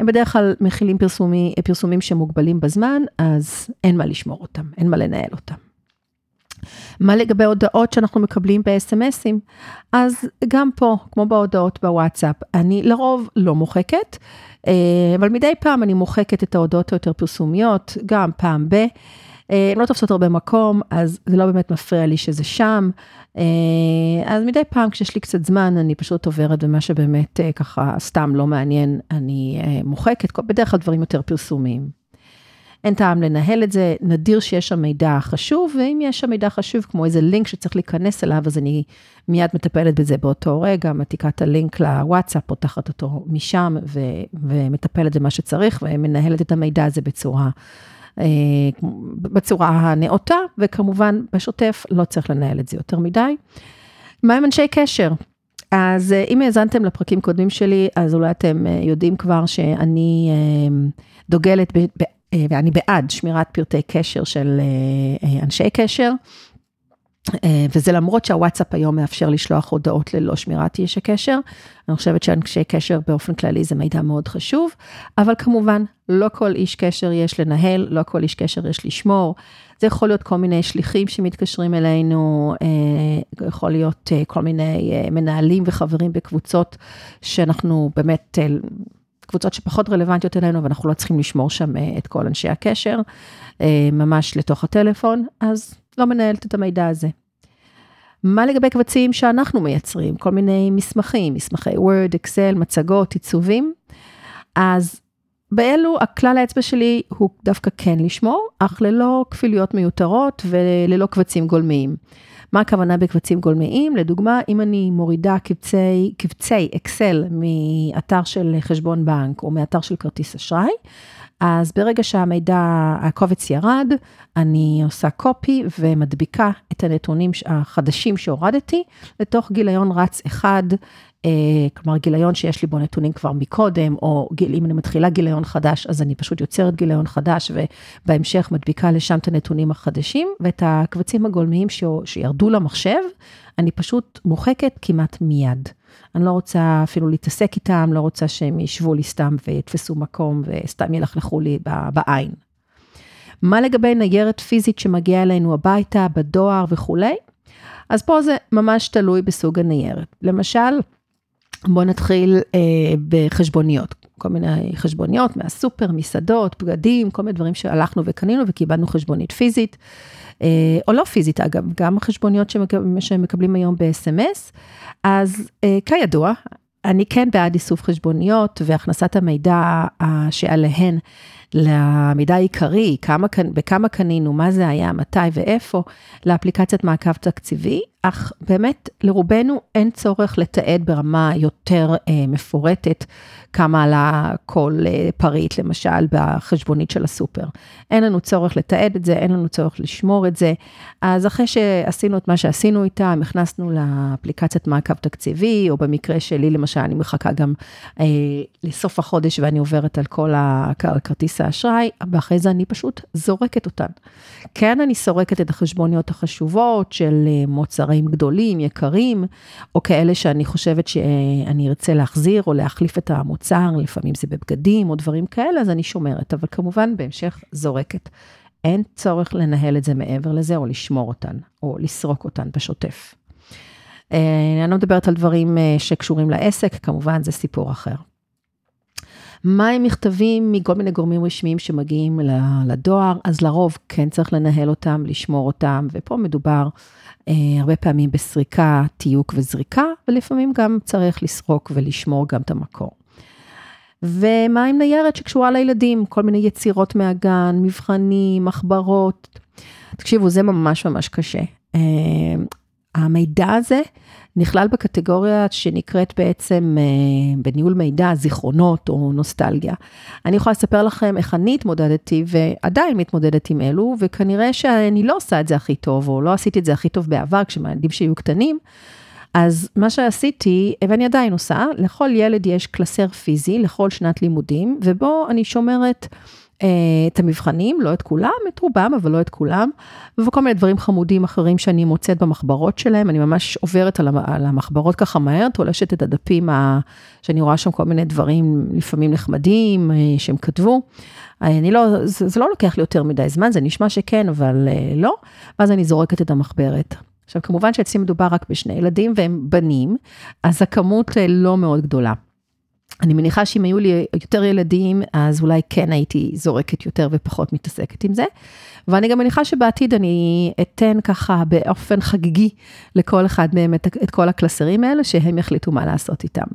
הם 0.00 0.06
בדרך 0.06 0.32
כלל 0.32 0.54
מכילים 0.60 0.98
פרסומי, 0.98 1.54
פרסומים 1.64 2.00
שמוגבלים 2.00 2.60
בזמן, 2.60 3.02
אז 3.18 3.70
אין 3.84 3.96
מה 3.96 4.06
לשמור 4.06 4.38
אותם, 4.40 4.66
אין 4.78 4.90
מה 4.90 4.96
לנהל 4.96 5.30
אותם. 5.32 5.54
מה 7.00 7.16
לגבי 7.16 7.44
הודעות 7.44 7.92
שאנחנו 7.92 8.20
מקבלים 8.20 8.62
ב-SMSים? 8.62 9.36
אז 9.92 10.14
גם 10.48 10.70
פה, 10.76 10.96
כמו 11.12 11.26
בהודעות 11.26 11.78
בוואטסאפ, 11.82 12.36
אני 12.54 12.82
לרוב 12.82 13.28
לא 13.36 13.54
מוחקת, 13.54 14.16
אה, 14.66 14.72
אבל 15.16 15.28
מדי 15.28 15.52
פעם 15.60 15.82
אני 15.82 15.94
מוחקת 15.94 16.42
את 16.42 16.54
ההודעות 16.54 16.92
היותר 16.92 17.12
פרסומיות, 17.12 17.96
גם 18.06 18.30
פעם 18.36 18.68
ב... 18.68 18.76
הן 19.50 19.78
לא 19.78 19.86
תופסות 19.86 20.10
הרבה 20.10 20.28
מקום, 20.28 20.80
אז 20.90 21.18
זה 21.26 21.36
לא 21.36 21.46
באמת 21.46 21.72
מפריע 21.72 22.06
לי 22.06 22.16
שזה 22.16 22.44
שם. 22.44 22.90
אה, 23.38 23.42
אז 24.26 24.42
מדי 24.44 24.62
פעם 24.70 24.90
כשיש 24.90 25.14
לי 25.14 25.20
קצת 25.20 25.44
זמן, 25.44 25.76
אני 25.76 25.94
פשוט 25.94 26.26
עוברת 26.26 26.64
במה 26.64 26.80
שבאמת 26.80 27.40
אה, 27.40 27.52
ככה 27.52 27.94
סתם 27.98 28.34
לא 28.34 28.46
מעניין, 28.46 29.00
אני 29.10 29.60
אה, 29.64 29.80
מוחקת, 29.84 30.38
בדרך 30.38 30.70
כלל 30.70 30.80
דברים 30.80 31.00
יותר 31.00 31.22
פרסומיים. 31.22 31.98
אין 32.84 32.94
טעם 32.94 33.22
לנהל 33.22 33.62
את 33.62 33.72
זה, 33.72 33.96
נדיר 34.00 34.40
שיש 34.40 34.68
שם 34.68 34.82
מידע 34.82 35.18
חשוב, 35.20 35.74
ואם 35.78 35.98
יש 36.02 36.20
שם 36.20 36.30
מידע 36.30 36.50
חשוב, 36.50 36.86
כמו 36.90 37.04
איזה 37.04 37.20
לינק 37.20 37.46
שצריך 37.46 37.76
להיכנס 37.76 38.24
אליו, 38.24 38.42
אז 38.46 38.58
אני 38.58 38.82
מיד 39.28 39.50
מטפלת 39.54 40.00
בזה 40.00 40.16
באותו 40.16 40.60
רגע, 40.60 40.92
מעתיקה 40.92 41.28
את 41.28 41.42
הלינק 41.42 41.80
לוואטסאפ, 41.80 42.42
פותחת 42.46 42.88
אותו 42.88 43.24
משם, 43.26 43.76
ו- 43.86 44.00
ומטפלת 44.34 45.16
במה 45.16 45.30
שצריך, 45.30 45.82
ומנהלת 45.86 46.42
את 46.42 46.52
המידע 46.52 46.84
הזה 46.84 47.00
בצורה 47.00 47.44
אה, 47.44 47.50
בצורה 49.22 49.68
הנאותה, 49.68 50.36
וכמובן 50.58 51.20
בשוטף 51.32 51.86
לא 51.90 52.04
צריך 52.04 52.30
לנהל 52.30 52.60
את 52.60 52.68
זה 52.68 52.76
יותר 52.76 52.98
מדי. 52.98 53.36
מה 54.22 54.36
עם 54.36 54.44
אנשי 54.44 54.68
קשר? 54.68 55.12
אז 55.70 56.12
אה, 56.12 56.24
אם 56.28 56.42
האזנתם 56.42 56.84
לפרקים 56.84 57.20
קודמים 57.20 57.50
שלי, 57.50 57.88
אז 57.96 58.14
אולי 58.14 58.30
אתם 58.30 58.66
אה, 58.66 58.80
יודעים 58.82 59.16
כבר 59.16 59.46
שאני 59.46 60.30
דוגלת, 61.30 61.72
ואני 62.50 62.70
בעד 62.70 63.10
שמירת 63.10 63.48
פרטי 63.52 63.82
קשר 63.82 64.24
של 64.24 64.60
אנשי 65.42 65.70
קשר. 65.70 66.12
וזה 67.74 67.92
למרות 67.92 68.24
שהוואטסאפ 68.24 68.74
היום 68.74 68.96
מאפשר 68.96 69.28
לשלוח 69.28 69.70
הודעות 69.70 70.14
ללא 70.14 70.36
שמירת 70.36 70.78
איש 70.78 70.98
הקשר. 70.98 71.38
אני 71.88 71.96
חושבת 71.96 72.22
שאנשי 72.22 72.64
קשר 72.64 73.00
באופן 73.06 73.34
כללי 73.34 73.64
זה 73.64 73.74
מידע 73.74 74.02
מאוד 74.02 74.28
חשוב, 74.28 74.70
אבל 75.18 75.34
כמובן, 75.38 75.84
לא 76.08 76.26
כל 76.32 76.54
איש 76.54 76.74
קשר 76.74 77.12
יש 77.12 77.40
לנהל, 77.40 77.86
לא 77.90 78.02
כל 78.02 78.22
איש 78.22 78.34
קשר 78.34 78.66
יש 78.66 78.86
לשמור. 78.86 79.34
זה 79.80 79.86
יכול 79.86 80.08
להיות 80.08 80.22
כל 80.22 80.36
מיני 80.36 80.62
שליחים 80.62 81.08
שמתקשרים 81.08 81.74
אלינו, 81.74 82.54
יכול 83.46 83.70
להיות 83.70 84.12
כל 84.26 84.42
מיני 84.42 84.92
מנהלים 85.10 85.62
וחברים 85.66 86.12
בקבוצות 86.12 86.76
שאנחנו 87.22 87.90
באמת 87.96 88.38
קבוצות 89.20 89.52
שפחות 89.54 89.88
רלוונטיות 89.88 90.36
אלינו, 90.36 90.62
ואנחנו 90.62 90.88
לא 90.88 90.94
צריכים 90.94 91.18
לשמור 91.18 91.50
שם 91.50 91.72
את 91.98 92.06
כל 92.06 92.26
אנשי 92.26 92.48
הקשר, 92.48 93.00
ממש 93.92 94.36
לתוך 94.36 94.64
הטלפון, 94.64 95.26
אז 95.40 95.74
לא 95.98 96.04
מנהלת 96.04 96.46
את 96.46 96.54
המידע 96.54 96.86
הזה. 96.86 97.08
מה 98.22 98.46
לגבי 98.46 98.70
קבצים 98.70 99.12
שאנחנו 99.12 99.60
מייצרים? 99.60 100.16
כל 100.16 100.30
מיני 100.30 100.70
מסמכים, 100.70 101.34
מסמכי 101.34 101.70
Word, 101.70 102.14
Excel, 102.14 102.58
מצגות, 102.58 103.12
עיצובים. 103.14 103.72
אז 104.54 105.00
באלו 105.52 105.96
הכלל 106.00 106.38
האצבע 106.38 106.62
שלי 106.62 107.02
הוא 107.08 107.30
דווקא 107.44 107.70
כן 107.76 107.98
לשמור, 107.98 108.48
אך 108.58 108.82
ללא 108.82 109.24
כפילויות 109.30 109.74
מיותרות 109.74 110.42
וללא 110.46 111.06
קבצים 111.06 111.46
גולמיים. 111.46 111.96
מה 112.52 112.60
הכוונה 112.60 112.96
בקבצים 112.96 113.40
גולמיים? 113.40 113.96
לדוגמה, 113.96 114.40
אם 114.48 114.60
אני 114.60 114.90
מורידה 114.90 115.38
קבצי, 115.38 116.14
קבצי 116.18 116.68
אקסל 116.76 117.24
מאתר 117.30 118.24
של 118.24 118.56
חשבון 118.60 119.04
בנק 119.04 119.42
או 119.42 119.50
מאתר 119.50 119.80
של 119.80 119.96
כרטיס 119.96 120.34
אשראי, 120.34 120.70
אז 121.40 121.72
ברגע 121.76 122.02
שהמידע, 122.02 122.58
הקובץ 123.00 123.50
ירד, 123.50 123.92
אני 124.36 124.80
עושה 124.84 125.10
קופי 125.10 125.64
ומדביקה 125.78 126.50
את 126.72 126.84
הנתונים 126.84 127.30
החדשים 127.46 128.16
שהורדתי 128.16 128.82
לתוך 129.20 129.52
גיליון 129.52 129.92
רץ 129.92 130.22
אחד, 130.26 130.62
כלומר 131.74 131.98
גיליון 131.98 132.34
שיש 132.34 132.62
לי 132.62 132.68
בו 132.68 132.78
נתונים 132.78 133.12
כבר 133.12 133.32
מקודם, 133.32 133.94
או 134.02 134.28
אם 134.40 134.64
אני 134.64 134.72
מתחילה 134.72 135.10
גיליון 135.10 135.44
חדש, 135.44 135.86
אז 135.86 136.02
אני 136.02 136.14
פשוט 136.14 136.40
יוצרת 136.40 136.76
גיליון 136.76 137.06
חדש, 137.06 137.50
ובהמשך 137.54 138.48
מדביקה 138.52 138.90
לשם 138.90 139.18
את 139.18 139.28
הנתונים 139.28 139.70
החדשים, 139.70 140.28
ואת 140.40 140.62
הקבצים 140.66 141.26
הגולמיים 141.26 141.68
שירדו 142.04 142.50
למחשב, 142.50 143.00
אני 143.58 143.70
פשוט 143.70 144.20
מוחקת 144.24 144.78
כמעט 144.82 145.20
מיד. 145.20 145.68
אני 146.14 146.24
לא 146.24 146.30
רוצה 146.30 146.80
אפילו 146.84 147.08
להתעסק 147.08 147.56
איתם, 147.56 147.90
לא 147.92 148.00
רוצה 148.00 148.28
שהם 148.28 148.60
ישבו 148.60 148.94
לי 148.94 149.02
סתם 149.02 149.36
ויתפסו 149.48 149.94
מקום 149.94 150.42
וסתם 150.44 150.94
ילכלכו 150.94 151.40
לי 151.40 151.58
בעין. 151.92 152.30
מה 153.42 153.60
לגבי 153.60 153.94
ניירת 153.94 154.40
פיזית 154.40 154.78
שמגיעה 154.78 155.22
אלינו 155.22 155.54
הביתה, 155.54 156.06
בדואר 156.16 156.64
וכולי? 156.68 157.16
אז 157.88 158.02
פה 158.02 158.22
זה 158.22 158.36
ממש 158.52 158.88
תלוי 158.88 159.22
בסוג 159.22 159.58
הניירת. 159.58 160.16
למשל, 160.22 160.80
בואו 161.64 161.84
נתחיל 161.84 162.38
אה, 162.54 162.60
בחשבוניות, 163.08 163.94
כל 164.18 164.28
מיני 164.28 164.72
חשבוניות 164.76 165.36
מהסופר, 165.36 165.92
מסעדות, 165.92 166.62
בגדים, 166.62 167.10
כל 167.10 167.22
מיני 167.22 167.32
דברים 167.32 167.54
שהלכנו 167.54 168.02
וקנינו 168.06 168.44
וקיבלנו 168.46 168.86
חשבונית 168.86 169.32
פיזית, 169.32 169.76
אה, 170.42 170.78
או 170.88 170.92
לא 170.92 171.04
פיזית 171.04 171.40
אגב, 171.40 171.64
גם 171.80 171.96
החשבוניות 171.96 172.54
שמקבלים 173.00 173.54
היום 173.54 173.76
ב-SMS, 173.76 174.52
אז 175.04 175.50
אה, 175.64 175.78
כידוע, 175.86 176.32
אני 176.84 177.06
כן 177.06 177.28
בעד 177.32 177.54
איסוף 177.54 177.82
חשבוניות 177.82 178.62
והכנסת 178.64 179.16
המידע 179.16 179.84
שעליהן 180.30 180.98
למידע 181.54 182.34
העיקרי, 182.34 182.96
כמה, 183.02 183.26
בכמה 183.52 183.88
קנינו, 183.88 184.32
מה 184.32 184.50
זה 184.50 184.68
היה, 184.68 184.92
מתי 184.92 185.18
ואיפה, 185.32 185.82
לאפליקציית 186.26 186.84
מעקב 186.84 187.12
תקציבי, 187.12 187.80
אך 188.02 188.32
באמת 188.40 188.88
לרובנו 189.02 189.60
אין 189.74 189.90
צורך 189.90 190.38
לתעד 190.38 190.82
ברמה 190.84 191.32
יותר 191.36 191.94
אה, 192.08 192.26
מפורטת 192.28 193.04
כמה 193.52 193.84
עלה 193.84 194.32
כל 194.46 194.78
אה, 194.86 195.08
פריט, 195.16 195.58
למשל 195.58 196.06
בחשבונית 196.12 196.90
של 196.90 197.04
הסופר. 197.04 197.44
אין 197.90 198.04
לנו 198.04 198.20
צורך 198.20 198.56
לתעד 198.56 198.96
את 198.96 199.04
זה, 199.04 199.12
אין 199.12 199.30
לנו 199.30 199.48
צורך 199.48 199.80
לשמור 199.80 200.26
את 200.26 200.36
זה. 200.36 200.52
אז 201.02 201.26
אחרי 201.26 201.46
שעשינו 201.46 202.16
את 202.16 202.28
מה 202.28 202.36
שעשינו 202.36 202.84
איתם, 202.84 203.20
הכנסנו 203.22 203.70
לאפליקציית 203.70 204.66
מעקב 204.66 204.94
תקציבי, 204.94 205.70
או 205.70 205.76
במקרה 205.76 206.20
שלי 206.20 206.50
למשל, 206.50 206.80
אני 206.80 206.94
מחכה 206.94 207.32
גם 207.32 207.52
אה, 208.00 208.06
לסוף 208.64 208.98
החודש 208.98 209.38
ואני 209.38 209.58
עוברת 209.58 209.98
על 209.98 210.04
כל 210.04 210.32
הכרטיס 210.36 211.37
האשראי, 211.40 211.90
ואחרי 212.12 212.38
זה 212.38 212.50
אני 212.50 212.64
פשוט 212.64 213.00
זורקת 213.14 213.66
אותן. 213.66 213.86
כן, 214.54 214.80
אני 214.80 214.94
סורקת 214.94 215.40
את 215.40 215.50
החשבוניות 215.50 216.10
החשובות 216.10 216.92
של 216.92 217.24
אה, 217.26 217.46
מוצרים 217.46 218.06
גדולים, 218.06 218.60
יקרים, 218.60 219.24
או 219.74 219.82
כאלה 219.82 220.14
שאני 220.14 220.44
חושבת 220.44 220.88
שאני 220.88 221.68
ארצה 221.68 221.94
להחזיר 221.94 222.42
או 222.46 222.52
להחליף 222.52 222.98
את 222.98 223.10
המוצר, 223.10 223.70
לפעמים 223.76 224.14
זה 224.14 224.26
בבגדים 224.26 224.90
או 224.90 224.94
דברים 224.94 225.26
כאלה, 225.26 225.60
אז 225.60 225.70
אני 225.70 225.82
שומרת, 225.82 226.34
אבל 226.34 226.48
כמובן 226.50 226.96
בהמשך 226.96 227.40
זורקת. 227.52 228.08
אין 228.64 228.82
צורך 228.96 229.34
לנהל 229.34 229.76
את 229.76 229.84
זה 229.84 229.94
מעבר 229.94 230.32
לזה, 230.32 230.56
או 230.56 230.66
לשמור 230.66 231.08
אותן, 231.08 231.36
או 231.62 231.76
לסרוק 231.78 232.24
אותן 232.24 232.48
בשוטף. 232.56 233.14
אה, 234.12 234.18
אני 234.62 234.70
לא 234.70 234.76
מדברת 234.76 235.08
על 235.08 235.14
דברים 235.14 235.58
אה, 235.58 235.74
שקשורים 235.78 236.30
לעסק, 236.30 236.74
כמובן 236.74 237.22
זה 237.22 237.32
סיפור 237.32 237.70
אחר. 237.70 237.94
מה 239.44 239.68
עם 239.68 239.82
מכתבים 239.82 240.52
מכל 240.52 240.74
מיני 240.74 240.90
גורמים 240.90 241.24
רשמיים 241.24 241.58
שמגיעים 241.58 242.20
לדואר, 242.66 243.16
אז 243.24 243.40
לרוב 243.40 243.78
כן 243.88 244.08
צריך 244.10 244.32
לנהל 244.32 244.70
אותם, 244.70 245.04
לשמור 245.06 245.46
אותם, 245.46 245.86
ופה 245.92 246.16
מדובר 246.16 246.68
אה, 247.28 247.34
הרבה 247.60 247.76
פעמים 247.76 248.10
בסריקה, 248.10 248.84
תיוק 248.96 249.34
וזריקה, 249.36 249.84
ולפעמים 250.08 250.52
גם 250.54 250.78
צריך 250.84 251.22
לסרוק 251.22 251.72
ולשמור 251.74 252.28
גם 252.28 252.40
את 252.40 252.50
המקור. 252.50 252.90
ומה 254.02 254.64
עם 254.64 254.78
ניירת 254.78 255.16
שקשורה 255.16 255.50
לילדים, 255.50 256.06
כל 256.06 256.22
מיני 256.22 256.38
יצירות 256.38 256.94
מהגן, 256.94 257.58
מבחנים, 257.62 258.44
מחברות. 258.44 259.38
תקשיבו, 259.96 260.30
זה 260.30 260.42
ממש 260.42 260.86
ממש 260.86 261.08
קשה. 261.08 261.40
המידע 262.94 263.52
הזה 263.52 263.80
נכלל 264.36 264.68
בקטגוריה 264.68 265.46
שנקראת 265.50 266.12
בעצם 266.16 266.76
אה, 266.78 267.42
בניהול 267.42 267.74
מידע, 267.74 268.14
זיכרונות 268.14 268.88
או 268.88 269.12
נוסטלגיה. 269.12 269.74
אני 270.26 270.36
יכולה 270.36 270.52
לספר 270.52 270.82
לכם 270.82 271.16
איך 271.16 271.34
אני 271.34 271.54
התמודדתי 271.54 272.24
ועדיין 272.26 272.96
מתמודדת 272.96 273.50
עם 273.50 273.60
אלו, 273.60 273.94
וכנראה 274.00 274.52
שאני 274.52 275.02
לא 275.02 275.16
עושה 275.16 275.40
את 275.40 275.48
זה 275.48 275.56
הכי 275.56 275.76
טוב, 275.76 276.08
או 276.08 276.22
לא 276.22 276.32
עשיתי 276.32 276.58
את 276.58 276.64
זה 276.64 276.72
הכי 276.72 276.88
טוב 276.88 277.10
בעבר, 277.10 277.44
כשמילדים 277.44 277.90
שהיו 277.90 278.14
קטנים. 278.14 278.58
אז 279.34 279.68
מה 279.76 279.90
שעשיתי, 279.90 280.74
ואני 280.88 281.04
עדיין 281.04 281.32
עושה, 281.32 281.66
לכל 281.76 282.10
ילד 282.12 282.46
יש 282.46 282.66
קלסר 282.66 283.08
פיזי 283.08 283.58
לכל 283.58 283.90
שנת 283.90 284.22
לימודים, 284.22 284.80
ובו 284.82 285.26
אני 285.30 285.44
שומרת 285.44 286.06
את 287.06 287.18
המבחנים, 287.18 287.80
לא 287.80 287.92
את 287.92 288.02
כולם, 288.02 288.30
את 288.48 288.58
רובם, 288.58 288.92
אבל 288.96 289.10
לא 289.10 289.20
את 289.20 289.28
כולם, 289.28 289.70
וכל 290.18 290.40
מיני 290.40 290.54
דברים 290.54 290.78
חמודים 290.78 291.24
אחרים 291.24 291.58
שאני 291.58 291.84
מוצאת 291.84 292.22
במחברות 292.22 292.78
שלהם, 292.78 293.10
אני 293.10 293.18
ממש 293.18 293.56
עוברת 293.56 294.00
על 294.00 294.46
המחברות 294.46 294.94
ככה 294.94 295.18
מהר, 295.18 295.48
תולשת 295.48 295.92
את 295.92 296.02
הדפים 296.02 296.50
ה... 296.50 296.80
שאני 297.22 297.40
רואה 297.40 297.56
שם 297.56 297.70
כל 297.70 297.84
מיני 297.84 298.04
דברים 298.04 298.66
לפעמים 298.72 299.10
נחמדים 299.10 299.90
אה, 299.90 299.96
שהם 300.18 300.36
כתבו. 300.36 300.82
אני 301.42 301.70
לא, 301.70 302.06
זה, 302.06 302.28
זה 302.28 302.40
לא 302.40 302.48
לוקח 302.50 302.76
לי 302.76 302.82
יותר 302.82 303.02
מדי 303.02 303.28
זמן, 303.28 303.52
זה 303.52 303.60
נשמע 303.60 303.88
שכן, 303.88 304.28
אבל 304.28 304.68
אה, 304.68 304.92
לא, 304.96 305.14
ואז 305.58 305.70
אני 305.70 305.84
זורקת 305.84 306.22
את 306.22 306.30
המחברת. 306.30 306.94
עכשיו, 307.24 307.42
כמובן 307.42 307.72
שאצלי 307.72 308.00
מדובר 308.00 308.28
רק 308.30 308.46
בשני 308.50 308.74
ילדים 308.74 309.12
והם 309.16 309.40
בנים, 309.42 309.96
אז 310.42 310.62
הכמות 310.62 311.10
לא 311.28 311.56
מאוד 311.56 311.82
גדולה. 311.82 312.12
אני 313.02 313.14
מניחה 313.14 313.46
שאם 313.46 313.64
היו 313.64 313.78
לי 313.78 314.06
יותר 314.14 314.44
ילדים, 314.44 315.02
אז 315.12 315.42
אולי 315.42 315.60
כן 315.70 315.92
הייתי 315.92 316.30
זורקת 316.34 316.86
יותר 316.86 317.08
ופחות 317.10 317.52
מתעסקת 317.52 318.04
עם 318.04 318.14
זה. 318.14 318.24
ואני 318.88 319.08
גם 319.08 319.18
מניחה 319.18 319.44
שבעתיד 319.44 319.94
אני 319.94 320.52
אתן 320.60 321.00
ככה 321.04 321.42
באופן 321.44 322.00
חגיגי 322.00 322.50
לכל 322.94 323.26
אחד 323.26 323.48
מהם 323.52 323.74
את, 323.74 323.86
את 324.02 324.10
כל 324.10 324.28
הקלסרים 324.28 324.84
האלה, 324.84 325.04
שהם 325.04 325.38
יחליטו 325.38 325.72
מה 325.72 325.86
לעשות 325.86 326.24
איתם. 326.24 326.46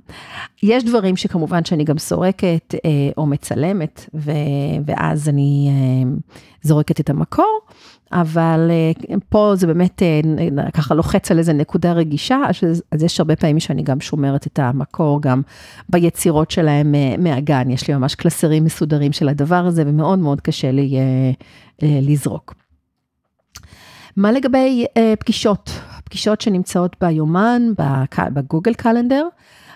יש 0.64 0.84
דברים 0.84 1.16
שכמובן 1.16 1.66
שאני 1.66 1.84
גם 1.84 1.98
סורקת 1.98 2.76
אה, 2.86 2.90
או 3.18 3.26
מצלמת, 3.26 4.10
ו, 4.14 4.32
ואז 4.86 5.30
אני 5.30 5.70
אה, 5.70 6.12
זורקת 6.62 7.00
את 7.00 7.10
המקור. 7.10 7.60
אבל 8.14 8.72
אה, 8.72 9.16
פה 9.30 9.52
זה 9.56 9.68
באמת 9.68 10.02
אה, 10.04 10.72
ככה 10.72 10.96
לוחץ 10.96 11.32
על 11.32 11.40
איזה 11.40 11.54
נקודה 11.54 11.94
רגישה, 11.94 12.42
אז 12.92 13.04
יש 13.04 13.20
הרבה 13.20 13.36
פעמים 13.36 13.60
שאני 13.60 13.84
גם 13.84 14.00
שומרת 14.00 14.48
את 14.48 14.60
המקור 14.60 15.22
גם 15.22 15.42
ביצירות 15.90 16.52
שלהם 16.52 16.96
אה, 16.96 17.16
מהגן, 17.18 17.70
יש 17.70 17.88
לי 17.88 17.94
ממש 17.94 18.16
קלסרים 18.16 18.64
מסודרים 18.64 19.14
של 19.14 19.30
הדבר 19.30 19.66
הזה, 19.66 19.84
ומאוד 19.86 20.20
מאוד 20.20 20.42
קשה 20.42 20.72
לי 20.72 20.98
לזרוק. 21.82 22.54
מה 24.18 24.32
לגבי 24.32 24.86
פגישות? 25.20 25.72
פגישות 26.14 26.42
שנמצאות 26.42 26.96
ביומן, 27.02 27.62
בגוגל 28.34 28.74
קלנדר, 28.74 29.28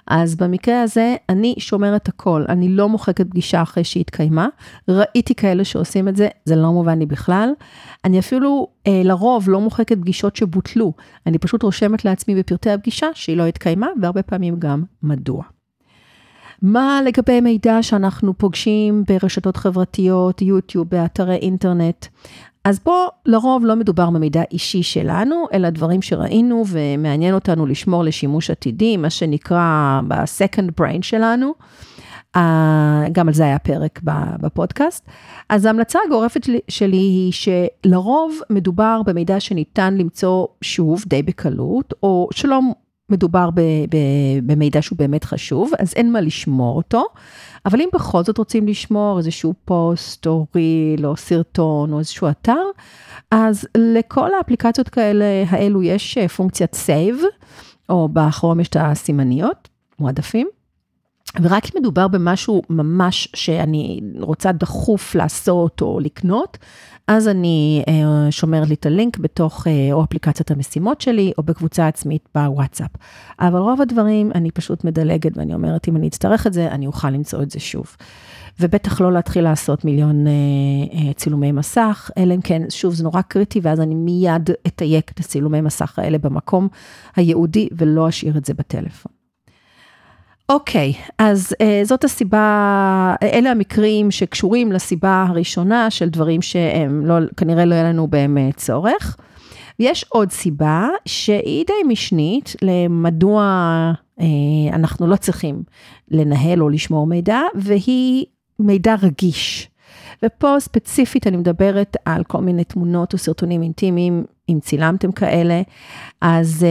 אז 0.08 0.36
במקרה 0.36 0.82
הזה, 0.82 1.16
אני 1.30 1.56
שומרת 1.58 2.08
הכל, 2.08 2.46
אני 2.50 2.70
לא 2.70 2.90
מוחקת 2.90 3.30
פגישה 3.30 3.62
אחרי 3.62 3.84
שהיא 3.84 4.02
התקיימה. 4.02 4.48
ראיתי 4.88 5.36
כאלה 5.36 5.64
שעושים 5.64 6.08
את 6.08 6.16
זה, 6.16 6.28
זה 6.46 6.56
לא 6.56 6.72
מובן 6.72 7.00
לי 7.00 7.06
בכלל. 7.06 7.50
אני 8.06 8.20
אפילו 8.20 8.68
אה, 8.88 9.02
לרוב 9.04 9.50
לא 9.50 9.62
מוחקת 9.62 9.98
פגישות 9.98 10.36
שבוטלו, 10.36 10.94
אני 11.26 11.38
פשוט 11.38 11.64
רושמת 11.64 12.06
לעצמי 12.06 12.36
בפרטי 12.36 12.72
הפגישה 12.72 13.08
שהיא 13.14 13.38
לא 13.38 13.46
התקיימה, 13.46 13.88
והרבה 14.02 14.24
פעמים 14.24 14.56
גם 14.60 14.84
מדוע. 15.04 15.44
מה 16.62 17.00
לגבי 17.06 17.42
מידע 17.42 17.84
שאנחנו 17.84 18.38
פוגשים 18.38 19.04
ברשתות 19.08 19.58
חברתיות, 19.58 20.42
יוטיוב, 20.42 20.90
באתרי 20.90 21.36
אינטרנט? 21.36 22.06
אז 22.68 22.80
פה 22.80 23.08
לרוב 23.26 23.66
לא 23.66 23.76
מדובר 23.76 24.10
במידע 24.10 24.42
אישי 24.52 24.84
שלנו, 24.84 25.46
אלא 25.54 25.70
דברים 25.70 26.02
שראינו 26.02 26.64
ומעניין 26.68 27.34
אותנו 27.34 27.66
לשמור 27.66 28.04
לשימוש 28.04 28.52
עתידי, 28.52 28.98
מה 28.98 29.10
שנקרא 29.10 30.00
ב-second 30.08 30.82
brain 30.82 31.02
שלנו. 31.02 31.54
Uh, 32.36 32.40
גם 33.12 33.28
על 33.28 33.34
זה 33.34 33.44
היה 33.44 33.60
פרק 33.60 34.00
בפודקאסט. 34.42 35.06
אז 35.50 35.66
ההמלצה 35.66 36.00
הגורפת 36.06 36.48
שלי 36.68 36.98
היא 36.98 37.32
שלרוב 37.32 38.40
מדובר 38.50 39.02
במידע 39.06 39.40
שניתן 39.40 39.98
למצוא 39.98 40.48
שוב 40.62 41.04
די 41.08 41.24
בקלות, 41.24 41.94
או 42.04 42.30
שלא 42.32 42.60
מדובר 43.10 43.50
במידע 44.44 44.82
שהוא 44.82 44.98
באמת 44.98 45.24
חשוב, 45.24 45.72
אז 45.80 45.94
אין 45.94 46.12
מה 46.12 46.22
לשמור 46.22 46.78
אותו. 46.78 47.06
אבל 47.66 47.82
אם 47.82 47.90
בכל 47.94 48.24
זאת 48.24 48.38
רוצים 48.38 48.68
לשמור 48.68 49.18
איזשהו 49.18 49.54
פוסט 49.66 50.28
או 50.28 50.46
ריל 50.56 51.06
או 51.06 51.18
סרטון 51.18 51.94
או 51.94 52.00
איזשהו 52.00 52.30
אתר, 52.30 52.64
אז 53.32 53.68
לכל 53.78 54.34
האפליקציות 54.34 54.90
כאלה, 54.90 55.26
האלו 55.50 55.84
יש 55.84 56.18
אה, 56.18 56.28
פונקציית 56.28 56.76
save, 56.86 57.24
או 57.90 58.10
באחרון 58.10 58.60
יש 58.60 58.68
את 58.68 58.78
הסימניות, 58.80 59.70
מועדפים. 60.00 60.48
ורק 61.42 61.66
אם 61.66 61.80
מדובר 61.80 62.08
במשהו 62.08 62.62
ממש 62.70 63.28
שאני 63.36 64.02
רוצה 64.20 64.52
דחוף 64.52 65.16
לעשות 65.16 65.82
או 65.82 66.00
לקנות, 66.00 66.58
אז 67.08 67.28
אני 67.28 67.84
אה, 67.88 68.32
שומרת 68.32 68.68
לי 68.68 68.74
את 68.74 68.86
הלינק 68.86 69.18
בתוך 69.18 69.68
אה, 69.68 69.94
או 69.94 70.04
אפליקציית 70.04 70.52
המשימות 70.52 71.02
שלי, 71.02 71.32
או 71.38 71.44
בקבוצה 71.44 71.88
עצמית 71.88 72.30
בוואטסאפ. 72.36 72.92
אבל 73.40 73.60
רוב 73.60 73.82
הדברים 73.82 74.32
אני 74.36 74.52
פשוט 74.52 74.84
מדלגת 74.84 75.38
ואני 75.38 75.54
אומרת, 75.54 75.88
אם 75.88 75.96
אני 75.96 76.08
אצטרך 76.08 76.48
את 76.48 76.54
זה, 76.54 76.68
אני 76.68 76.88
אוכל 76.88 77.10
למצוא 77.10 77.42
את 77.42 77.52
זה 77.52 77.60
שוב. 77.60 77.96
ובטח 78.60 79.02
לא 79.02 79.14
להתחיל 79.14 79.44
לעשות 79.44 79.86
מיליון 79.86 80.28
אה, 80.28 80.32
אה, 80.94 81.14
צילומי 81.14 81.52
מסך, 81.52 82.12
אלא 82.18 82.34
אם 82.34 82.42
כן, 82.42 82.62
שוב, 82.70 82.94
זה 82.94 83.04
נורא 83.04 83.22
קריטי, 83.22 83.60
ואז 83.64 83.80
אני 83.80 83.96
מיד 83.96 84.50
אתייק 84.68 85.12
את 85.12 85.20
הצילומי 85.20 85.62
מסך 85.62 86.00
האלה 86.00 86.18
במקום 86.18 86.68
הייעודי, 87.16 87.70
ולא 87.72 88.10
אשאיר 88.10 88.38
את 88.38 88.46
זה 88.46 88.54
בטלפון. 88.54 89.17
אוקיי, 90.50 90.94
אז 91.18 91.54
uh, 91.54 91.88
זאת 91.88 92.04
הסיבה, 92.04 93.16
אלה 93.24 93.52
המקרים 93.52 94.12
שקשורים 94.12 94.72
לסיבה 94.72 95.26
הראשונה 95.30 95.90
של 95.90 96.10
דברים 96.10 96.42
שהם 96.42 97.06
לא, 97.06 97.16
כנראה 97.38 97.66
לא 97.66 97.76
יהיה 97.76 97.90
לנו 97.90 98.08
בהם 98.08 98.38
צורך. 98.56 99.18
יש 99.80 100.06
עוד 100.10 100.32
סיבה 100.32 100.88
שהיא 101.06 101.66
די 101.68 101.74
משנית 101.88 102.56
למדוע 102.62 103.44
אנחנו 104.74 105.08
לא 105.08 105.16
צריכים 105.16 105.64
לנהל 106.12 106.64
או 106.64 106.70
לשמור 106.70 107.08
מידע, 107.08 107.40
והיא 107.56 108.26
מידע 108.60 108.96
רגיש. 109.02 109.70
ופה 110.24 110.56
ספציפית 110.60 111.28
אני 111.28 111.38
מדברת 111.38 111.98
על 112.06 112.24
כל 112.24 112.42
מיני 112.42 112.64
תמונות 112.64 113.14
או 113.14 113.18
סרטונים 113.18 113.64
אינטימיים, 113.64 114.26
אם 114.50 114.60
צילמתם 114.62 115.12
כאלה, 115.12 115.62
אז 116.22 116.66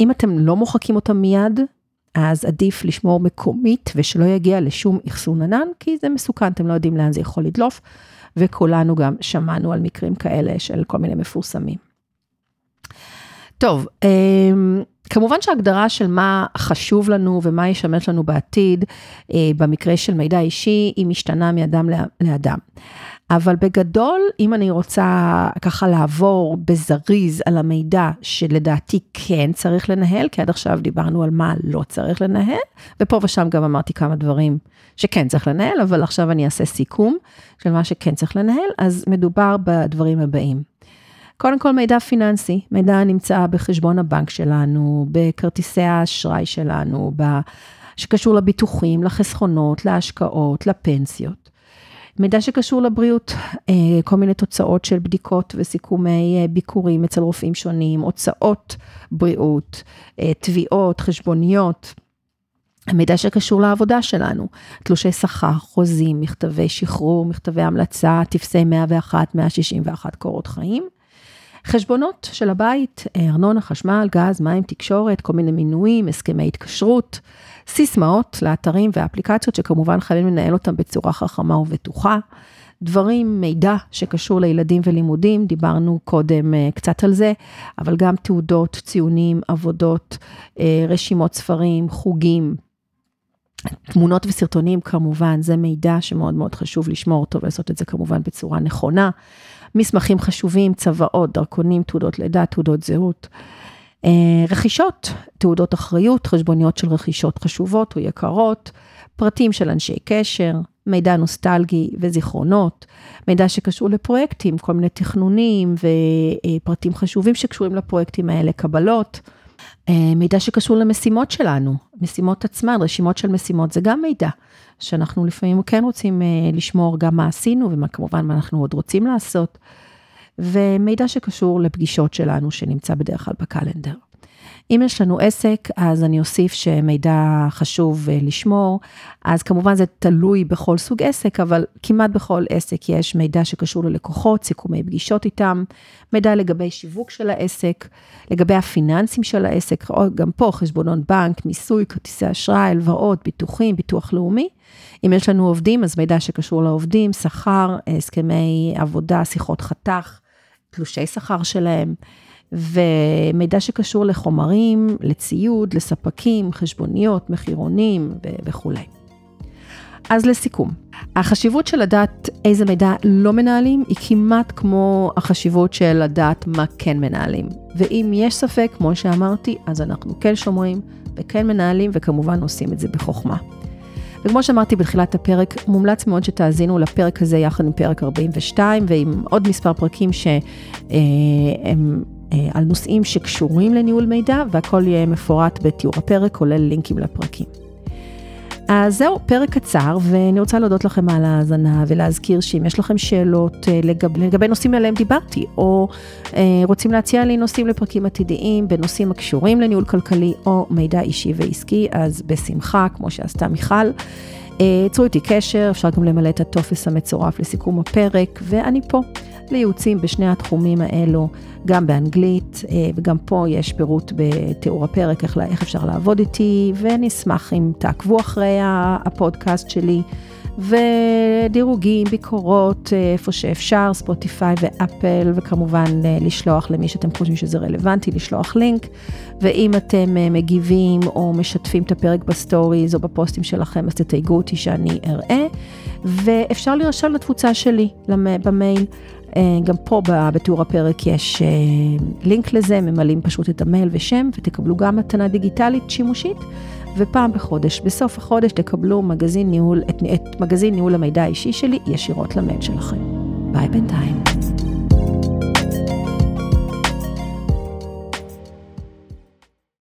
אם 0.00 0.10
אתם 0.10 0.38
לא 0.38 0.56
מוחקים 0.56 0.94
אותם 0.96 1.16
מיד, 1.16 1.60
אז 2.14 2.44
עדיף 2.44 2.84
לשמור 2.84 3.20
מקומית 3.20 3.92
ושלא 3.96 4.24
יגיע 4.24 4.60
לשום 4.60 4.98
אחסון 5.08 5.42
ענן, 5.42 5.68
כי 5.80 5.96
זה 6.02 6.08
מסוכן, 6.08 6.52
אתם 6.52 6.66
לא 6.66 6.72
יודעים 6.72 6.96
לאן 6.96 7.12
זה 7.12 7.20
יכול 7.20 7.44
לדלוף, 7.44 7.80
וכולנו 8.36 8.94
גם 8.94 9.14
שמענו 9.20 9.72
על 9.72 9.80
מקרים 9.80 10.14
כאלה 10.14 10.58
של 10.58 10.84
כל 10.84 10.98
מיני 10.98 11.14
מפורסמים. 11.14 11.78
טוב, 13.58 13.86
אמ, 14.04 14.82
כמובן 15.10 15.36
שהגדרה 15.40 15.88
של 15.88 16.06
מה 16.06 16.46
חשוב 16.58 17.10
לנו 17.10 17.40
ומה 17.42 17.68
ישמש 17.68 18.08
לנו 18.08 18.22
בעתיד, 18.22 18.84
אה, 19.34 19.50
במקרה 19.56 19.96
של 19.96 20.14
מידע 20.14 20.40
אישי, 20.40 20.92
היא 20.96 21.06
משתנה 21.06 21.52
מאדם 21.52 21.88
לאדם. 22.20 22.58
אבל 23.30 23.56
בגדול, 23.56 24.20
אם 24.40 24.54
אני 24.54 24.70
רוצה 24.70 25.48
ככה 25.62 25.88
לעבור 25.88 26.56
בזריז 26.64 27.42
על 27.46 27.58
המידע 27.58 28.10
שלדעתי 28.22 29.00
כן 29.14 29.52
צריך 29.52 29.90
לנהל, 29.90 30.28
כי 30.28 30.42
עד 30.42 30.50
עכשיו 30.50 30.78
דיברנו 30.82 31.22
על 31.22 31.30
מה 31.30 31.54
לא 31.64 31.82
צריך 31.88 32.22
לנהל, 32.22 32.58
ופה 33.00 33.20
ושם 33.22 33.48
גם 33.50 33.64
אמרתי 33.64 33.92
כמה 33.92 34.16
דברים 34.16 34.58
שכן 34.96 35.28
צריך 35.28 35.48
לנהל, 35.48 35.80
אבל 35.80 36.02
עכשיו 36.02 36.30
אני 36.30 36.44
אעשה 36.44 36.64
סיכום 36.64 37.16
של 37.62 37.72
מה 37.72 37.84
שכן 37.84 38.14
צריך 38.14 38.36
לנהל, 38.36 38.70
אז 38.78 39.04
מדובר 39.08 39.56
בדברים 39.64 40.20
הבאים. 40.20 40.62
קודם 41.36 41.58
כל 41.58 41.72
מידע 41.72 41.98
פיננסי, 41.98 42.60
מידע 42.70 43.04
נמצא 43.04 43.46
בחשבון 43.46 43.98
הבנק 43.98 44.30
שלנו, 44.30 45.06
בכרטיסי 45.10 45.82
האשראי 45.82 46.46
שלנו, 46.46 47.12
שקשור 47.96 48.34
לביטוחים, 48.34 49.02
לחסכונות, 49.02 49.84
להשקעות, 49.84 50.66
לפנסיות. 50.66 51.43
מידע 52.18 52.40
שקשור 52.40 52.82
לבריאות, 52.82 53.32
אה, 53.68 53.74
כל 54.04 54.16
מיני 54.16 54.34
תוצאות 54.34 54.84
של 54.84 54.98
בדיקות 54.98 55.54
וסיכומי 55.58 56.38
אה, 56.42 56.48
ביקורים 56.48 57.04
אצל 57.04 57.20
רופאים 57.20 57.54
שונים, 57.54 58.00
הוצאות 58.00 58.76
בריאות, 59.12 59.82
אה, 60.20 60.32
תביעות, 60.40 61.00
חשבוניות. 61.00 61.94
מידע 62.92 63.16
שקשור 63.16 63.60
לעבודה 63.60 64.02
שלנו, 64.02 64.48
תלושי 64.84 65.12
שכר, 65.12 65.52
חוזים, 65.52 66.20
מכתבי 66.20 66.68
שחרור, 66.68 67.26
מכתבי 67.26 67.62
המלצה, 67.62 68.22
טפסי 68.28 68.64
101, 68.64 69.34
161 69.34 70.16
קורות 70.16 70.46
חיים. 70.46 70.88
חשבונות 71.66 72.28
של 72.32 72.50
הבית, 72.50 73.04
ארנונה, 73.16 73.60
חשמל, 73.60 74.08
גז, 74.12 74.40
מים, 74.40 74.62
תקשורת, 74.62 75.20
כל 75.20 75.32
מיני 75.32 75.52
מינויים, 75.52 76.08
הסכמי 76.08 76.48
התקשרות, 76.48 77.20
סיסמאות 77.68 78.38
לאתרים 78.42 78.90
ואפליקציות 78.96 79.54
שכמובן 79.54 80.00
חייבים 80.00 80.26
לנהל 80.26 80.52
אותם 80.52 80.76
בצורה 80.76 81.12
חכמה 81.12 81.58
ובטוחה. 81.58 82.18
דברים, 82.82 83.40
מידע 83.40 83.76
שקשור 83.90 84.40
לילדים 84.40 84.82
ולימודים, 84.84 85.46
דיברנו 85.46 86.00
קודם 86.04 86.54
uh, 86.54 86.74
קצת 86.74 87.04
על 87.04 87.12
זה, 87.12 87.32
אבל 87.78 87.96
גם 87.96 88.14
תעודות, 88.16 88.80
ציונים, 88.84 89.40
עבודות, 89.48 90.18
uh, 90.58 90.60
רשימות 90.88 91.34
ספרים, 91.34 91.88
חוגים, 91.88 92.56
תמונות 93.84 94.26
וסרטונים 94.26 94.80
כמובן, 94.80 95.42
זה 95.42 95.56
מידע 95.56 95.96
שמאוד 96.00 96.34
מאוד 96.34 96.54
חשוב 96.54 96.88
לשמור 96.88 97.20
אותו 97.20 97.40
ולעשות 97.42 97.70
את 97.70 97.76
זה 97.76 97.84
כמובן 97.84 98.22
בצורה 98.22 98.60
נכונה. 98.60 99.10
מסמכים 99.74 100.18
חשובים, 100.18 100.74
צוואות, 100.74 101.32
דרכונים, 101.32 101.82
תעודות 101.82 102.18
לידה, 102.18 102.46
תעודות 102.46 102.82
זהות. 102.82 103.28
אה, 104.04 104.44
רכישות, 104.50 105.12
תעודות 105.38 105.74
אחריות, 105.74 106.26
חשבוניות 106.26 106.76
של 106.78 106.88
רכישות 106.88 107.38
חשובות 107.38 107.96
או 107.96 108.00
יקרות, 108.00 108.70
פרטים 109.16 109.52
של 109.52 109.68
אנשי 109.68 109.96
קשר, 110.04 110.52
מידע 110.86 111.16
נוסטלגי 111.16 111.90
וזיכרונות, 112.00 112.86
מידע 113.28 113.48
שקשור 113.48 113.90
לפרויקטים, 113.90 114.58
כל 114.58 114.72
מיני 114.72 114.88
תכנונים 114.88 115.74
ופרטים 115.74 116.94
חשובים 116.94 117.34
שקשורים 117.34 117.74
לפרויקטים 117.74 118.30
האלה, 118.30 118.52
קבלות. 118.52 119.20
אה, 119.88 120.14
מידע 120.16 120.40
שקשור 120.40 120.76
למשימות 120.76 121.30
שלנו, 121.30 121.74
משימות 122.00 122.44
עצמן, 122.44 122.78
רשימות 122.80 123.18
של 123.18 123.28
משימות, 123.28 123.72
זה 123.72 123.80
גם 123.80 124.02
מידע 124.02 124.28
שאנחנו 124.78 125.24
לפעמים 125.24 125.62
כן 125.62 125.84
רוצים 125.84 126.22
אה, 126.22 126.26
לשמור 126.52 126.98
גם 126.98 127.16
מה 127.16 127.26
עשינו 127.26 127.70
ומה 127.70 127.88
כמובן 127.88 128.26
מה 128.26 128.34
אנחנו 128.34 128.60
עוד 128.60 128.74
רוצים 128.74 129.06
לעשות, 129.06 129.58
ומידע 130.38 131.08
שקשור 131.08 131.60
לפגישות 131.60 132.14
שלנו 132.14 132.50
שנמצא 132.50 132.94
בדרך 132.94 133.24
כלל 133.24 133.34
בקלנדר. 133.40 133.94
אם 134.70 134.80
יש 134.84 135.00
לנו 135.00 135.18
עסק, 135.18 135.68
אז 135.76 136.04
אני 136.04 136.20
אוסיף 136.20 136.52
שמידע 136.52 137.46
חשוב 137.50 138.08
אה, 138.10 138.18
לשמור, 138.22 138.80
אז 139.24 139.42
כמובן 139.42 139.74
זה 139.74 139.84
תלוי 139.98 140.44
בכל 140.44 140.78
סוג 140.78 141.02
עסק, 141.02 141.40
אבל 141.40 141.64
כמעט 141.82 142.10
בכל 142.10 142.44
עסק 142.50 142.88
יש 142.88 143.14
מידע 143.14 143.44
שקשור 143.44 143.84
ללקוחות, 143.84 144.44
סיכומי 144.44 144.82
פגישות 144.82 145.24
איתם, 145.24 145.64
מידע 146.12 146.34
לגבי 146.34 146.70
שיווק 146.70 147.10
של 147.10 147.30
העסק, 147.30 147.88
לגבי 148.30 148.54
הפיננסים 148.54 149.22
של 149.22 149.46
העסק, 149.46 149.84
גם 150.14 150.30
פה 150.36 150.50
חשבונות 150.52 150.98
בנק, 151.08 151.46
מיסוי, 151.46 151.86
כרטיסי 151.86 152.30
אשראי, 152.30 152.58
הלוואות, 152.58 153.24
ביטוחים, 153.24 153.76
ביטוח 153.76 154.12
לאומי. 154.12 154.48
אם 155.06 155.12
יש 155.12 155.28
לנו 155.28 155.46
עובדים, 155.46 155.84
אז 155.84 155.98
מידע 155.98 156.20
שקשור 156.20 156.62
לעובדים, 156.62 157.12
שכר, 157.12 157.76
הסכמי 157.86 158.74
עבודה, 158.76 159.24
שיחות 159.24 159.60
חתך, 159.60 160.18
תלושי 160.70 161.06
שכר 161.06 161.42
שלהם. 161.42 161.94
ומידע 162.52 163.60
שקשור 163.60 164.04
לחומרים, 164.04 164.96
לציוד, 165.00 165.74
לספקים, 165.74 166.52
חשבוניות, 166.52 167.30
מחירונים 167.30 168.14
וכולי. 168.44 168.84
אז 170.10 170.26
לסיכום, 170.26 170.70
החשיבות 171.16 171.66
של 171.66 171.76
לדעת 171.76 172.30
איזה 172.44 172.64
מידע 172.64 172.92
לא 173.04 173.32
מנהלים 173.32 173.84
היא 173.88 173.96
כמעט 174.08 174.52
כמו 174.56 175.10
החשיבות 175.16 175.72
של 175.72 176.02
לדעת 176.02 176.46
מה 176.46 176.64
כן 176.78 177.00
מנהלים. 177.00 177.48
ואם 177.76 178.10
יש 178.14 178.34
ספק, 178.34 178.70
כמו 178.76 178.96
שאמרתי, 178.96 179.56
אז 179.66 179.80
אנחנו 179.80 180.20
כן 180.20 180.36
שומרים 180.36 180.80
וכן 181.16 181.46
מנהלים 181.46 181.90
וכמובן 181.94 182.42
עושים 182.42 182.72
את 182.72 182.78
זה 182.78 182.88
בחוכמה. 182.88 183.36
וכמו 184.24 184.42
שאמרתי 184.42 184.76
בתחילת 184.76 185.14
הפרק, 185.14 185.68
מומלץ 185.68 186.06
מאוד 186.06 186.24
שתאזינו 186.24 186.78
לפרק 186.78 187.22
הזה 187.22 187.38
יחד 187.38 187.64
עם 187.64 187.72
פרק 187.72 188.02
42 188.02 188.84
ועם 188.88 189.22
עוד 189.30 189.48
מספר 189.48 189.72
פרקים 189.72 190.12
שהם 190.12 190.40
אה, 190.90 192.04
על 192.54 192.64
נושאים 192.64 193.04
שקשורים 193.04 193.74
לניהול 193.74 194.06
מידע, 194.06 194.42
והכל 194.50 194.82
יהיה 194.86 195.06
מפורט 195.06 195.58
בתיאור 195.62 195.94
הפרק, 195.96 196.36
כולל 196.36 196.60
לינקים 196.60 196.98
לפרקים. 196.98 197.46
אז 198.68 198.98
זהו, 198.98 199.18
פרק 199.26 199.50
קצר, 199.50 199.98
ואני 200.02 200.40
רוצה 200.40 200.58
להודות 200.58 200.84
לכם 200.84 201.08
על 201.08 201.24
ההאזנה 201.24 201.84
ולהזכיר 201.86 202.40
שאם 202.40 202.66
יש 202.66 202.78
לכם 202.78 202.98
שאלות 202.98 203.68
אה, 203.68 203.80
לגב, 203.82 204.18
לגבי 204.18 204.48
נושאים 204.48 204.74
עליהם 204.74 204.94
דיברתי, 204.94 205.44
או 205.58 205.88
אה, 206.36 206.42
רוצים 206.64 206.92
להציע 206.92 207.24
לי 207.24 207.36
נושאים 207.36 207.66
לפרקים 207.66 208.06
עתידיים 208.06 208.68
בנושאים 208.68 209.10
הקשורים 209.10 209.60
לניהול 209.60 209.84
כלכלי 209.84 210.32
או 210.46 210.66
מידע 210.70 211.00
אישי 211.00 211.32
ועסקי, 211.36 211.88
אז 211.92 212.22
בשמחה, 212.22 212.86
כמו 212.94 213.10
שעשתה 213.10 213.48
מיכל. 213.48 213.86
יצרו 214.86 215.04
איתי 215.04 215.20
קשר, 215.20 215.68
אפשר 215.70 215.90
גם 215.90 216.04
למלא 216.04 216.28
את 216.28 216.40
הטופס 216.40 216.88
המצורף 216.88 217.40
לסיכום 217.40 217.80
הפרק, 217.80 218.40
ואני 218.42 218.80
פה 218.88 219.00
לייעוצים 219.52 220.00
בשני 220.00 220.30
התחומים 220.30 220.80
האלו, 220.80 221.28
גם 221.66 221.86
באנגלית, 221.86 222.62
אה, 222.70 222.90
וגם 222.94 223.18
פה 223.18 223.46
יש 223.48 223.72
פירוט 223.72 224.12
בתיאור 224.16 224.84
הפרק 224.84 225.22
איך, 225.24 225.38
איך 225.38 225.62
אפשר 225.62 225.84
לעבוד 225.84 226.18
איתי, 226.18 226.72
ואני 226.74 227.08
אשמח 227.08 227.52
אם 227.52 227.72
תעקבו 227.78 228.20
אחרי 228.20 228.58
הפודקאסט 229.04 229.70
שלי. 229.70 230.02
ודירוגים, 230.58 232.06
ביקורות, 232.10 232.92
אה, 232.92 233.12
איפה 233.12 233.32
שאפשר, 233.32 233.90
ספוטיפיי 233.94 234.54
ואפל, 234.60 235.32
וכמובן 235.34 236.04
אה, 236.04 236.18
לשלוח 236.20 236.70
למי 236.70 236.88
שאתם 236.88 237.08
חושבים 237.16 237.36
שזה 237.36 237.58
רלוונטי, 237.58 238.10
לשלוח 238.10 238.56
לינק. 238.56 238.86
ואם 239.40 239.70
אתם 239.76 240.16
מגיבים 240.30 241.00
או 241.06 241.32
משתפים 241.32 241.82
את 241.82 241.92
הפרק 241.92 242.24
בסטוריז 242.24 242.94
או 242.94 243.00
בפוסטים 243.00 243.42
שלכם, 243.42 243.86
אז 243.86 243.94
תתייגו 243.94 244.36
אותי 244.36 244.56
שאני 244.56 244.98
אראה. 245.06 245.46
ואפשר 246.04 246.76
להירשם 246.76 247.12
לתפוצה 247.12 247.54
שלי 247.54 247.88
במייל. 248.44 248.86
אה, 249.36 249.58
גם 249.64 249.74
פה 249.84 250.02
בתיאור 250.06 250.62
הפרק 250.62 251.06
יש 251.06 251.42
אה, 251.42 251.48
לינק 252.24 252.52
לזה, 252.52 252.80
ממלאים 252.80 253.22
פשוט 253.22 253.50
את 253.50 253.62
המייל 253.62 253.88
ושם, 253.92 254.30
ותקבלו 254.38 254.76
גם 254.76 254.96
מתנה 254.96 255.28
דיגיטלית 255.28 255.90
שימושית, 255.90 256.36
ופעם 256.96 257.32
בחודש, 257.32 257.80
בסוף 257.80 258.18
החודש 258.18 258.52
תקבלו 258.52 259.02
מגזין 259.02 259.50
ניהול, 259.50 259.82
את, 259.90 260.02
את 260.14 260.40
מגזין 260.40 260.74
ניהול 260.74 260.94
המידע 260.94 261.22
האישי 261.22 261.52
שלי 261.52 261.78
ישירות 261.86 262.36
למייל 262.36 262.60
שלכם. 262.60 262.96
ביי 263.52 263.68
בינתיים. 263.68 264.53